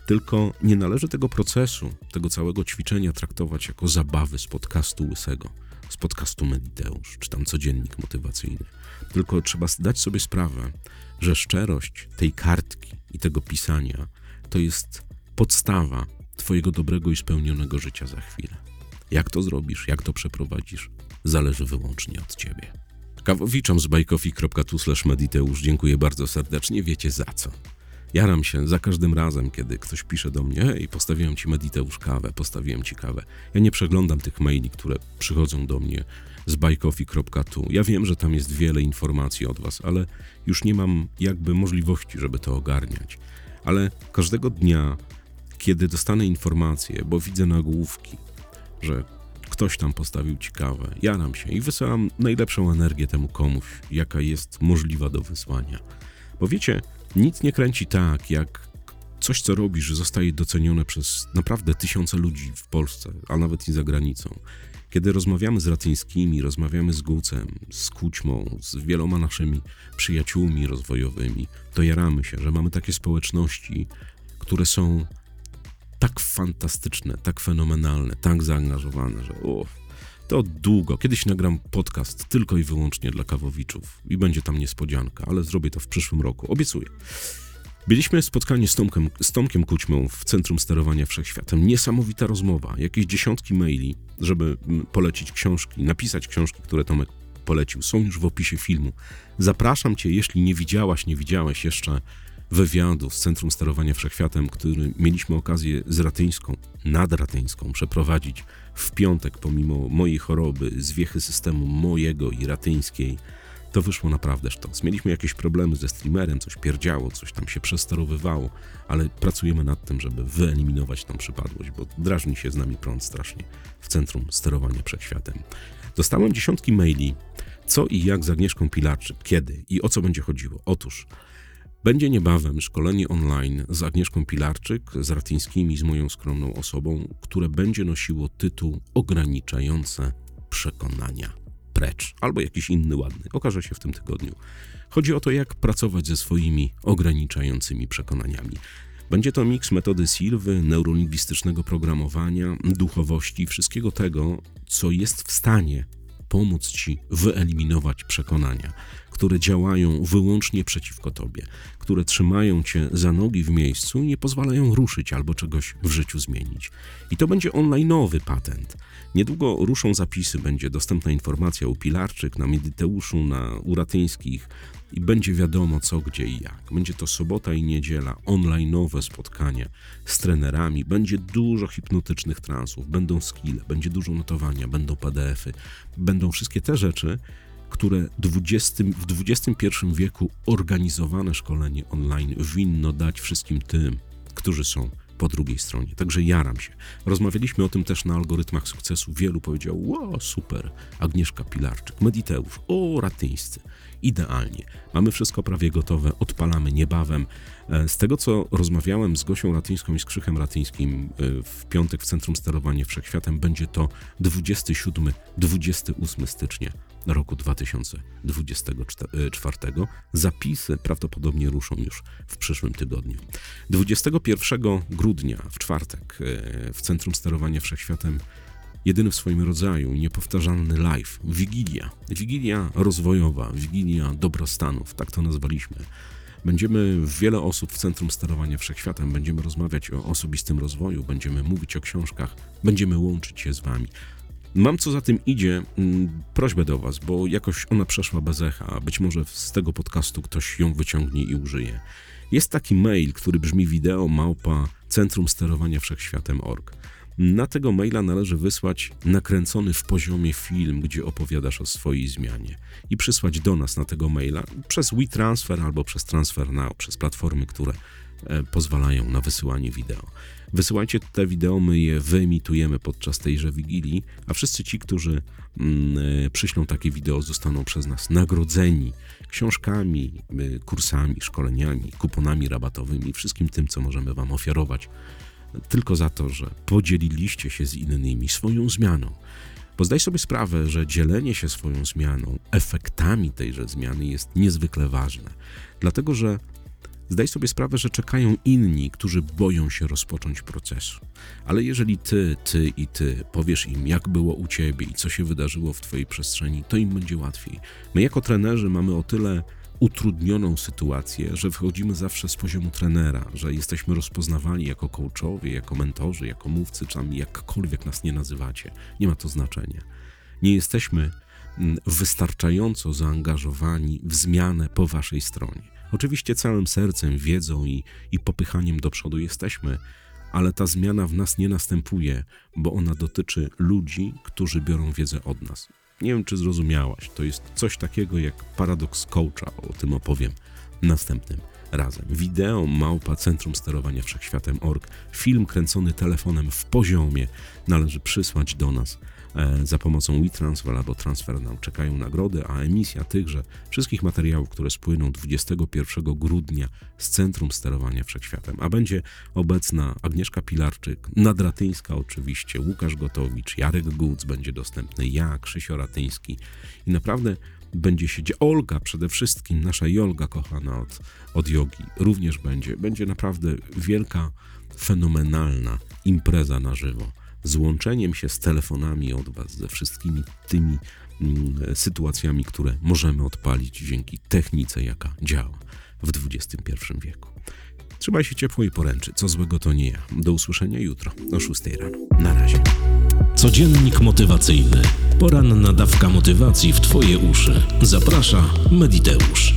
Tylko 0.05 0.53
nie 0.63 0.75
należy 0.75 1.07
tego 1.07 1.29
procesu, 1.29 1.93
tego 2.11 2.29
całego 2.29 2.63
ćwiczenia 2.63 3.13
traktować 3.13 3.67
jako 3.67 3.87
zabawy 3.87 4.39
z 4.39 4.47
podcastu 4.47 5.07
Łysego, 5.09 5.49
z 5.89 5.97
podcastu 5.97 6.45
Mediteusz, 6.45 7.17
czy 7.19 7.29
tam 7.29 7.45
codziennik 7.45 7.99
motywacyjny. 7.99 8.65
Tylko 9.13 9.41
trzeba 9.41 9.67
zdać 9.67 9.99
sobie 9.99 10.19
sprawę, 10.19 10.71
że 11.19 11.35
szczerość 11.35 12.07
tej 12.17 12.31
kartki 12.31 12.91
i 13.11 13.19
tego 13.19 13.41
pisania 13.41 14.07
to 14.49 14.59
jest 14.59 15.03
podstawa 15.35 16.05
Twojego 16.37 16.71
dobrego 16.71 17.11
i 17.11 17.15
spełnionego 17.15 17.79
życia 17.79 18.07
za 18.07 18.21
chwilę. 18.21 18.57
Jak 19.11 19.29
to 19.29 19.41
zrobisz, 19.41 19.87
jak 19.87 20.03
to 20.03 20.13
przeprowadzisz, 20.13 20.89
zależy 21.23 21.65
wyłącznie 21.65 22.19
od 22.21 22.35
Ciebie. 22.35 22.71
Kawowiczom 23.23 23.79
z 23.79 23.87
bajkofi.tu 23.87 24.77
mediteusz 25.05 25.61
dziękuję 25.61 25.97
bardzo 25.97 26.27
serdecznie, 26.27 26.83
wiecie 26.83 27.11
za 27.11 27.25
co. 27.25 27.51
Jaram 28.13 28.43
się 28.43 28.67
za 28.67 28.79
każdym 28.79 29.13
razem, 29.13 29.51
kiedy 29.51 29.79
ktoś 29.79 30.03
pisze 30.03 30.31
do 30.31 30.43
mnie 30.43 30.75
i 30.79 30.87
postawiłem 30.87 31.35
ci 31.35 31.49
Mediteusz 31.49 31.99
kawę, 31.99 32.31
postawiłem 32.35 32.83
ci 32.83 32.95
kawę. 32.95 33.23
Ja 33.53 33.61
nie 33.61 33.71
przeglądam 33.71 34.19
tych 34.19 34.39
maili, 34.39 34.69
które 34.69 34.95
przychodzą 35.19 35.67
do 35.67 35.79
mnie 35.79 36.03
z 36.45 36.55
bajkofi.tu. 36.55 37.67
Ja 37.69 37.83
wiem, 37.83 38.05
że 38.05 38.15
tam 38.15 38.33
jest 38.33 38.51
wiele 38.51 38.81
informacji 38.81 39.47
od 39.47 39.59
was, 39.59 39.81
ale 39.83 40.05
już 40.47 40.63
nie 40.63 40.73
mam 40.73 41.07
jakby 41.19 41.53
możliwości, 41.53 42.19
żeby 42.19 42.39
to 42.39 42.55
ogarniać. 42.55 43.17
Ale 43.65 43.91
każdego 44.11 44.49
dnia, 44.49 44.97
kiedy 45.57 45.87
dostanę 45.87 46.25
informacje, 46.25 47.05
bo 47.05 47.19
widzę 47.19 47.45
nagłówki, 47.45 48.17
że 48.81 49.03
ktoś 49.61 49.77
tam 49.77 49.93
postawił 49.93 50.37
ci 50.37 50.51
kawę, 50.51 50.95
jaram 51.01 51.35
się 51.35 51.49
i 51.49 51.61
wysyłam 51.61 52.11
najlepszą 52.19 52.71
energię 52.71 53.07
temu 53.07 53.27
komuś, 53.27 53.63
jaka 53.91 54.21
jest 54.21 54.61
możliwa 54.61 55.09
do 55.09 55.21
wysłania. 55.21 55.79
Bo 56.39 56.47
wiecie, 56.47 56.81
nic 57.15 57.43
nie 57.43 57.51
kręci 57.51 57.85
tak, 57.85 58.31
jak 58.31 58.67
coś, 59.19 59.41
co 59.41 59.55
robisz, 59.55 59.93
zostaje 59.93 60.33
docenione 60.33 60.85
przez 60.85 61.27
naprawdę 61.33 61.75
tysiące 61.75 62.17
ludzi 62.17 62.51
w 62.55 62.67
Polsce, 62.67 63.11
a 63.27 63.37
nawet 63.37 63.67
i 63.67 63.73
za 63.73 63.83
granicą. 63.83 64.39
Kiedy 64.89 65.11
rozmawiamy 65.11 65.59
z 65.59 65.67
Ratyńskimi, 65.67 66.41
rozmawiamy 66.41 66.93
z 66.93 67.01
Gucem, 67.01 67.59
z 67.71 67.89
Kućmą, 67.89 68.57
z 68.61 68.75
wieloma 68.75 69.17
naszymi 69.17 69.61
przyjaciółmi 69.97 70.67
rozwojowymi, 70.67 71.47
to 71.73 71.83
jaramy 71.83 72.23
się, 72.23 72.37
że 72.37 72.51
mamy 72.51 72.69
takie 72.69 72.93
społeczności, 72.93 73.87
które 74.39 74.65
są 74.65 75.05
tak 76.01 76.19
fantastyczne, 76.19 77.17
tak 77.23 77.39
fenomenalne, 77.39 78.15
tak 78.15 78.43
zaangażowane, 78.43 79.23
że 79.23 79.33
uff, 79.33 79.69
to 80.27 80.43
długo. 80.43 80.97
Kiedyś 80.97 81.25
nagram 81.25 81.59
podcast 81.71 82.25
tylko 82.25 82.57
i 82.57 82.63
wyłącznie 82.63 83.11
dla 83.11 83.23
kawowiczów 83.23 84.01
i 84.09 84.17
będzie 84.17 84.41
tam 84.41 84.57
niespodzianka, 84.57 85.25
ale 85.27 85.43
zrobię 85.43 85.69
to 85.69 85.79
w 85.79 85.87
przyszłym 85.87 86.21
roku, 86.21 86.51
obiecuję. 86.51 86.87
Byliśmy 87.87 88.21
spotkani 88.21 88.67
z 88.67 88.75
Tomkiem, 88.75 89.09
z 89.21 89.31
Tomkiem 89.31 89.63
Kućmą 89.63 90.07
w 90.09 90.25
Centrum 90.25 90.59
Sterowania 90.59 91.05
Wszechświatem. 91.05 91.67
Niesamowita 91.67 92.27
rozmowa, 92.27 92.75
jakieś 92.77 93.05
dziesiątki 93.05 93.53
maili, 93.53 93.95
żeby 94.19 94.57
polecić 94.91 95.31
książki, 95.31 95.83
napisać 95.83 96.27
książki, 96.27 96.61
które 96.61 96.85
Tomek 96.85 97.09
polecił. 97.45 97.81
Są 97.81 97.97
już 97.97 98.19
w 98.19 98.25
opisie 98.25 98.57
filmu. 98.57 98.91
Zapraszam 99.37 99.95
Cię, 99.95 100.11
jeśli 100.11 100.41
nie 100.41 100.55
widziałaś, 100.55 101.05
nie 101.05 101.15
widziałeś 101.15 101.65
jeszcze 101.65 102.01
wywiadu 102.51 103.09
z 103.09 103.19
Centrum 103.19 103.51
Sterowania 103.51 103.93
Wszechświatem, 103.93 104.49
który 104.49 104.93
mieliśmy 104.99 105.35
okazję 105.35 105.81
z 105.87 105.99
Ratyńską, 105.99 106.57
nad 106.85 107.13
Ratyńską 107.13 107.71
przeprowadzić 107.71 108.43
w 108.73 108.91
piątek, 108.91 109.37
pomimo 109.37 109.89
mojej 109.89 110.17
choroby, 110.17 110.71
zwiechy 110.77 111.21
systemu 111.21 111.65
mojego 111.65 112.31
i 112.31 112.45
ratyńskiej, 112.45 113.17
to 113.71 113.81
wyszło 113.81 114.09
naprawdę 114.09 114.51
sztos. 114.51 114.83
Mieliśmy 114.83 115.11
jakieś 115.11 115.33
problemy 115.33 115.75
ze 115.75 115.87
streamerem, 115.87 116.39
coś 116.39 116.55
pierdziało, 116.55 117.11
coś 117.11 117.31
tam 117.31 117.47
się 117.47 117.59
przesterowywało, 117.59 118.49
ale 118.87 119.09
pracujemy 119.09 119.63
nad 119.63 119.85
tym, 119.85 120.01
żeby 120.01 120.23
wyeliminować 120.23 121.05
tą 121.05 121.17
przypadłość, 121.17 121.71
bo 121.71 121.85
drażni 121.97 122.35
się 122.35 122.51
z 122.51 122.55
nami 122.55 122.75
prąd 122.75 123.03
strasznie 123.03 123.43
w 123.79 123.87
Centrum 123.87 124.25
Sterowania 124.31 124.81
Wszechświatem. 124.85 125.39
Dostałem 125.95 126.33
dziesiątki 126.33 126.71
maili, 126.71 127.15
co 127.65 127.85
i 127.85 128.03
jak 128.03 128.23
z 128.23 128.29
Agnieszką 128.29 128.69
Pilarczyk, 128.69 129.17
kiedy 129.23 129.63
i 129.69 129.81
o 129.81 129.89
co 129.89 130.01
będzie 130.01 130.21
chodziło. 130.21 130.61
Otóż 130.65 131.07
będzie 131.83 132.09
niebawem 132.09 132.61
szkolenie 132.61 133.07
online 133.07 133.65
z 133.69 133.83
Agnieszką 133.83 134.25
Pilarczyk, 134.25 134.91
z 135.01 135.11
Ratyńskimi, 135.11 135.77
z 135.77 135.83
moją 135.83 136.09
skromną 136.09 136.53
osobą, 136.53 137.07
które 137.21 137.49
będzie 137.49 137.85
nosiło 137.85 138.29
tytuł 138.29 138.81
Ograniczające 138.93 140.11
przekonania. 140.49 141.33
Precz, 141.73 142.13
albo 142.21 142.41
jakiś 142.41 142.69
inny 142.69 142.95
ładny. 142.95 143.23
Okaże 143.33 143.63
się 143.63 143.75
w 143.75 143.79
tym 143.79 143.93
tygodniu. 143.93 144.31
Chodzi 144.89 145.13
o 145.13 145.19
to, 145.19 145.31
jak 145.31 145.55
pracować 145.55 146.07
ze 146.07 146.17
swoimi 146.17 146.73
ograniczającymi 146.83 147.87
przekonaniami. 147.87 148.55
Będzie 149.09 149.31
to 149.31 149.45
miks 149.45 149.71
metody 149.71 150.07
Silwy, 150.07 150.61
neurolingwistycznego 150.61 151.63
programowania, 151.63 152.57
duchowości, 152.63 153.47
wszystkiego 153.47 153.91
tego, 153.91 154.41
co 154.67 154.91
jest 154.91 155.27
w 155.27 155.31
stanie 155.31 155.85
pomóc 156.31 156.67
ci 156.67 156.97
wyeliminować 157.09 158.03
przekonania, 158.03 158.73
które 159.09 159.39
działają 159.39 160.03
wyłącznie 160.03 160.63
przeciwko 160.63 161.11
tobie, 161.11 161.45
które 161.79 162.05
trzymają 162.05 162.63
cię 162.63 162.89
za 162.91 163.11
nogi 163.11 163.43
w 163.43 163.49
miejscu 163.49 164.03
i 164.03 164.07
nie 164.07 164.17
pozwalają 164.17 164.75
ruszyć 164.75 165.13
albo 165.13 165.33
czegoś 165.33 165.75
w 165.83 165.91
życiu 165.91 166.19
zmienić. 166.19 166.71
I 167.11 167.17
to 167.17 167.27
będzie 167.27 167.51
onlineowy 167.51 168.19
patent. 168.19 168.77
Niedługo 169.15 169.57
ruszą 169.59 169.93
zapisy, 169.93 170.39
będzie 170.39 170.69
dostępna 170.69 171.11
informacja 171.11 171.67
u 171.67 171.75
Pilarczyk, 171.75 172.37
na 172.37 172.47
Medyteuszu, 172.47 173.23
na 173.23 173.49
Uratyńskich 173.63 174.49
i 174.93 175.01
będzie 175.01 175.33
wiadomo 175.33 175.79
co, 175.79 175.99
gdzie 175.99 176.25
i 176.25 176.43
jak. 176.43 176.63
Będzie 176.71 176.93
to 176.93 177.07
sobota 177.07 177.53
i 177.53 177.63
niedziela, 177.63 178.17
onlineowe 178.25 179.01
spotkania 179.01 179.69
z 180.05 180.17
trenerami, 180.19 180.85
będzie 180.85 181.17
dużo 181.17 181.67
hipnotycznych 181.67 182.39
transów, 182.39 182.87
będą 182.87 183.21
skille, 183.21 183.61
będzie 183.67 183.89
dużo 183.89 184.11
notowania, 184.11 184.67
będą 184.67 184.95
PDFy, 184.95 185.53
będą 185.97 186.31
wszystkie 186.31 186.61
te 186.61 186.77
rzeczy, 186.77 187.19
które 187.69 188.07
20, 188.19 188.83
w 188.83 189.21
XXI 189.29 189.67
wieku 189.93 190.31
organizowane 190.45 191.33
szkolenie 191.33 191.89
online 191.89 192.35
winno 192.55 192.93
dać 192.93 193.21
wszystkim 193.21 193.61
tym, 193.61 193.97
którzy 194.35 194.63
są 194.63 194.89
po 195.21 195.27
drugiej 195.27 195.59
stronie. 195.59 195.95
Także 195.95 196.21
jaram 196.21 196.59
się. 196.59 196.71
Rozmawialiśmy 197.05 197.63
o 197.63 197.69
tym 197.69 197.83
też 197.83 198.05
na 198.05 198.15
algorytmach 198.15 198.67
sukcesu. 198.67 199.13
Wielu 199.13 199.41
powiedział, 199.41 199.89
wow, 199.89 200.19
super, 200.19 200.71
Agnieszka 200.99 201.43
Pilarczyk, 201.43 202.01
Mediteusz, 202.01 202.59
o, 202.67 203.01
ratyńscy. 203.01 203.59
Idealnie. 204.01 204.63
Mamy 204.93 205.11
wszystko 205.11 205.43
prawie 205.43 205.71
gotowe, 205.71 206.11
odpalamy 206.19 206.71
niebawem. 206.71 207.25
E, 207.69 207.89
Z 207.89 207.97
tego, 207.97 208.17
co 208.17 208.47
rozmawiałem 208.51 209.17
z 209.17 209.23
Gosią 209.23 209.53
Ratyńską 209.53 209.93
i 209.93 209.99
z 209.99 210.05
Krzychem 210.05 210.37
Ratyńskim 210.37 211.09
e, 211.17 211.43
w 211.43 211.65
piątek 211.65 212.01
w 212.01 212.05
Centrum 212.05 212.35
Sterowania 212.35 212.85
Wszechświatem, 212.85 213.39
będzie 213.39 213.67
to 213.67 213.89
27-28 214.21 216.25
stycznia 216.25 216.71
roku 217.07 217.35
2024. 217.35 219.57
Zapisy 220.13 220.77
prawdopodobnie 220.77 221.49
ruszą 221.49 221.75
już 221.75 222.03
w 222.27 222.37
przyszłym 222.37 222.73
tygodniu. 222.73 223.17
21 223.69 224.61
grudnia, 224.89 225.37
w 225.51 225.59
czwartek, 225.59 226.17
e, 226.21 226.73
w 226.73 226.81
Centrum 226.81 227.15
Sterowania 227.15 227.59
Wszechświatem 227.59 228.19
jedyny 228.85 229.11
w 229.11 229.15
swoim 229.15 229.41
rodzaju, 229.41 229.93
niepowtarzalny 229.93 230.77
live, 230.77 231.19
Wigilia. 231.23 231.89
Wigilia 232.09 232.69
rozwojowa, 232.75 233.51
Wigilia 233.53 234.13
dobrostanów, 234.13 234.93
tak 234.93 235.11
to 235.11 235.21
nazwaliśmy. 235.21 235.77
Będziemy 236.45 236.97
wiele 237.19 237.39
osób 237.39 237.71
w 237.71 237.77
Centrum 237.77 238.11
Sterowania 238.11 238.57
Wszechświatem, 238.57 239.11
będziemy 239.11 239.41
rozmawiać 239.41 239.91
o 239.91 240.03
osobistym 240.03 240.59
rozwoju, 240.59 241.03
będziemy 241.03 241.43
mówić 241.43 241.75
o 241.75 241.81
książkach, 241.81 242.35
będziemy 242.63 242.97
łączyć 242.97 243.39
się 243.39 243.53
z 243.53 243.59
Wami. 243.59 243.87
Mam 244.55 244.77
co 244.77 244.91
za 244.91 245.01
tym 245.01 245.19
idzie 245.25 245.63
mm, 245.77 246.23
prośbę 246.33 246.65
do 246.65 246.79
Was, 246.79 246.99
bo 246.99 247.27
jakoś 247.27 247.65
ona 247.69 247.85
przeszła 247.85 248.21
bez 248.21 248.41
echa, 248.41 248.79
być 248.81 248.99
może 248.99 249.25
z 249.25 249.51
tego 249.51 249.73
podcastu 249.73 250.21
ktoś 250.21 250.59
ją 250.59 250.73
wyciągnie 250.73 251.23
i 251.23 251.35
użyje. 251.35 251.79
Jest 252.31 252.51
taki 252.51 252.75
mail, 252.75 253.13
który 253.13 253.39
brzmi 253.39 253.67
wideo 253.67 254.07
małpa 254.07 254.67
Centrum 254.87 255.27
Sterowania 255.27 255.79
Wszechświatem.org. 255.79 256.73
Na 257.17 257.47
tego 257.47 257.71
maila 257.71 258.01
należy 258.01 258.37
wysłać 258.37 258.91
nakręcony 259.05 259.73
w 259.73 259.83
poziomie 259.83 260.33
film, 260.33 260.81
gdzie 260.81 261.05
opowiadasz 261.05 261.61
o 261.61 261.65
swojej 261.65 262.07
zmianie 262.07 262.57
i 262.89 262.97
przysłać 262.97 263.39
do 263.39 263.55
nas 263.55 263.77
na 263.77 263.85
tego 263.85 264.09
maila 264.09 264.43
przez 264.67 264.93
WeTransfer 264.93 265.61
albo 265.61 265.83
przez 265.83 266.05
Transfer 266.05 266.53
Now, 266.53 266.73
przez 266.73 266.97
platformy, 266.97 267.45
które 267.45 267.73
e, 268.25 268.43
pozwalają 268.43 269.09
na 269.09 269.21
wysyłanie 269.21 269.71
wideo. 269.71 270.11
Wysyłajcie 270.53 270.99
te 270.99 271.27
wideo, 271.27 271.59
my 271.59 271.79
je 271.79 271.99
wyemitujemy 271.99 272.79
podczas 272.79 273.19
tejże 273.19 273.51
wigilii, 273.51 274.03
a 274.27 274.33
wszyscy 274.33 274.63
ci, 274.63 274.79
którzy 274.79 275.21
mm, 275.59 275.97
e, 276.25 276.29
przyślą 276.29 276.65
takie 276.65 276.91
wideo, 276.91 277.21
zostaną 277.21 277.63
przez 277.63 277.85
nas 277.87 278.09
nagrodzeni 278.09 278.93
książkami, 279.27 280.13
y, 280.39 280.59
kursami, 280.65 281.15
szkoleniami, 281.21 281.91
kuponami 281.97 282.47
rabatowymi, 282.47 283.13
wszystkim 283.13 283.49
tym, 283.49 283.67
co 283.67 283.81
możemy 283.81 284.13
Wam 284.13 284.31
ofiarować 284.31 284.89
tylko 285.69 285.95
za 285.95 286.09
to, 286.09 286.29
że 286.29 286.49
podzieliliście 286.65 287.49
się 287.49 287.65
z 287.65 287.73
innymi 287.73 288.29
swoją 288.29 288.69
zmianą. 288.69 289.11
Bo 289.77 289.85
zdaj 289.85 289.99
sobie 289.99 290.19
sprawę, 290.19 290.69
że 290.69 290.87
dzielenie 290.87 291.35
się 291.35 291.49
swoją 291.49 291.85
zmianą, 291.85 292.39
efektami 292.51 293.31
tejże 293.31 293.67
zmiany 293.67 294.05
jest 294.05 294.35
niezwykle 294.35 294.87
ważne. 294.89 295.29
Dlatego, 295.79 296.13
że 296.13 296.39
zdaj 297.09 297.27
sobie 297.27 297.47
sprawę, 297.47 297.77
że 297.77 297.89
czekają 297.89 298.35
inni, 298.45 298.91
którzy 298.91 299.21
boją 299.21 299.69
się 299.69 299.87
rozpocząć 299.87 300.41
procesu. 300.41 300.99
Ale 301.45 301.63
jeżeli 301.63 301.97
ty, 301.97 302.35
ty 302.43 302.67
i 302.77 302.87
ty 302.87 303.23
powiesz 303.31 303.67
im, 303.67 303.87
jak 303.87 304.09
było 304.09 304.33
u 304.33 304.47
ciebie 304.47 304.85
i 304.85 304.93
co 304.93 305.09
się 305.09 305.23
wydarzyło 305.23 305.73
w 305.73 305.81
twojej 305.81 306.05
przestrzeni, 306.05 306.63
to 306.63 306.77
im 306.77 306.89
będzie 306.89 307.17
łatwiej. 307.17 307.59
My 307.93 308.01
jako 308.01 308.21
trenerzy 308.21 308.69
mamy 308.69 308.95
o 308.95 309.03
tyle 309.03 309.43
utrudnioną 309.81 310.57
sytuację, 310.57 311.29
że 311.33 311.51
wchodzimy 311.51 311.95
zawsze 311.95 312.29
z 312.29 312.35
poziomu 312.35 312.71
trenera, 312.71 313.25
że 313.33 313.53
jesteśmy 313.53 313.95
rozpoznawani 313.95 314.65
jako 314.65 314.89
coachowie, 314.89 315.53
jako 315.53 315.75
mentorzy, 315.75 316.27
jako 316.27 316.49
mówcy, 316.49 316.87
czy 316.87 316.99
jakkolwiek 317.11 317.85
nas 317.85 318.03
nie 318.03 318.13
nazywacie. 318.13 318.71
Nie 318.99 319.07
ma 319.07 319.15
to 319.15 319.29
znaczenia. 319.29 319.81
Nie 320.41 320.55
jesteśmy 320.55 321.11
mm, 321.57 321.77
wystarczająco 321.85 322.93
zaangażowani 322.93 323.99
w 324.03 324.15
zmianę 324.15 324.69
po 324.69 324.87
waszej 324.87 325.21
stronie. 325.21 325.61
Oczywiście 325.91 326.35
całym 326.35 326.67
sercem, 326.67 327.17
wiedzą 327.17 327.65
i, 327.65 327.83
i 328.11 328.19
popychaniem 328.19 328.79
do 328.79 328.91
przodu 328.91 329.17
jesteśmy, 329.17 329.77
ale 330.31 330.53
ta 330.53 330.67
zmiana 330.67 331.07
w 331.07 331.13
nas 331.13 331.37
nie 331.37 331.49
następuje, 331.49 332.23
bo 332.55 332.73
ona 332.73 332.95
dotyczy 332.95 333.49
ludzi, 333.59 334.13
którzy 334.23 334.61
biorą 334.61 334.91
wiedzę 334.91 335.23
od 335.23 335.41
nas. 335.41 335.80
Nie 336.01 336.13
wiem, 336.13 336.23
czy 336.23 336.37
zrozumiałaś. 336.37 337.09
To 337.15 337.23
jest 337.23 337.43
coś 337.55 337.77
takiego 337.77 338.19
jak 338.19 338.43
paradoks 338.43 339.05
coacha. 339.05 339.51
O 339.69 339.73
tym 339.73 339.93
opowiem 339.93 340.31
następnym 340.81 341.39
razem. 341.71 342.05
Wideo 342.09 342.65
małpa 342.65 343.15
Centrum 343.15 343.55
Sterowania 343.55 344.01
Wszechświatem.org. 344.01 344.87
Film 345.11 345.45
kręcony 345.45 345.93
telefonem 345.93 346.51
w 346.51 346.65
poziomie 346.65 347.27
należy 347.67 347.99
przysłać 347.99 348.55
do 348.55 348.71
nas 348.71 348.97
za 349.63 349.77
pomocą 349.77 350.21
WeTransfer 350.23 350.75
albo 350.75 350.95
TransferNow. 350.95 351.59
Czekają 351.59 351.97
nagrody, 351.97 352.45
a 352.47 352.59
emisja 352.59 353.03
tychże 353.03 353.43
wszystkich 353.69 354.03
materiałów, 354.03 354.49
które 354.49 354.69
spłyną 354.69 355.11
21 355.11 356.03
grudnia 356.03 356.67
z 356.97 357.09
Centrum 357.09 357.51
Sterowania 357.51 358.03
Wszechświatem. 358.03 358.57
A 358.59 358.69
będzie 358.69 359.01
obecna 359.33 359.95
Agnieszka 360.01 360.41
Pilarczyk, 360.41 361.07
Nadratyńska 361.15 361.95
oczywiście, 361.95 362.59
Łukasz 362.59 362.95
Gotowicz, 362.95 363.57
Jarek 363.57 363.89
Guc 363.89 364.23
będzie 364.23 364.53
dostępny, 364.53 365.07
ja, 365.07 365.37
Krzysio 365.37 365.77
Ratyński 365.77 366.37
i 366.87 366.91
naprawdę 366.91 367.35
będzie 367.73 368.07
się 368.07 368.23
dzia- 368.23 368.33
Olga 368.39 368.79
przede 368.79 369.09
wszystkim, 369.09 369.63
nasza 369.63 369.87
Jolga 369.87 370.27
kochana 370.27 370.79
od, 370.79 370.99
od 371.33 371.49
jogi 371.49 371.83
również 371.97 372.37
będzie. 372.37 372.77
Będzie 372.77 373.05
naprawdę 373.05 373.55
wielka, 373.77 374.31
fenomenalna 374.79 375.79
impreza 376.05 376.59
na 376.59 376.75
żywo. 376.75 377.11
Z 377.43 377.55
łączeniem 377.55 378.13
się 378.13 378.29
z 378.29 378.39
telefonami 378.39 379.13
od 379.13 379.29
Was, 379.29 379.51
ze 379.51 379.67
wszystkimi 379.67 380.23
tymi 380.47 380.77
mm, 381.21 381.75
sytuacjami, 381.75 382.45
które 382.45 382.77
możemy 382.81 383.25
odpalić 383.25 383.79
dzięki 383.79 384.19
technice, 384.29 384.83
jaka 384.83 385.15
działa 385.21 385.59
w 386.03 386.09
XXI 386.09 386.73
wieku. 387.01 387.29
Trzymaj 387.99 388.23
się 388.23 388.35
ciepło 388.35 388.63
i 388.63 388.71
poręczy. 388.71 389.11
Co 389.15 389.27
złego 389.27 389.59
to 389.59 389.73
nie 389.73 389.89
ja. 389.89 389.97
Do 390.11 390.33
usłyszenia 390.33 390.79
jutro 390.79 391.11
o 391.31 391.39
6 391.39 391.61
rano. 391.79 391.97
Na 392.19 392.33
razie. 392.33 392.63
Codziennik 393.35 394.01
motywacyjny. 394.01 394.81
Poranna 395.19 395.73
dawka 395.73 396.09
motywacji 396.09 396.73
w 396.73 396.79
Twoje 396.79 397.17
uszy. 397.17 397.63
Zaprasza 397.81 398.53
Mediteusz. 398.71 399.53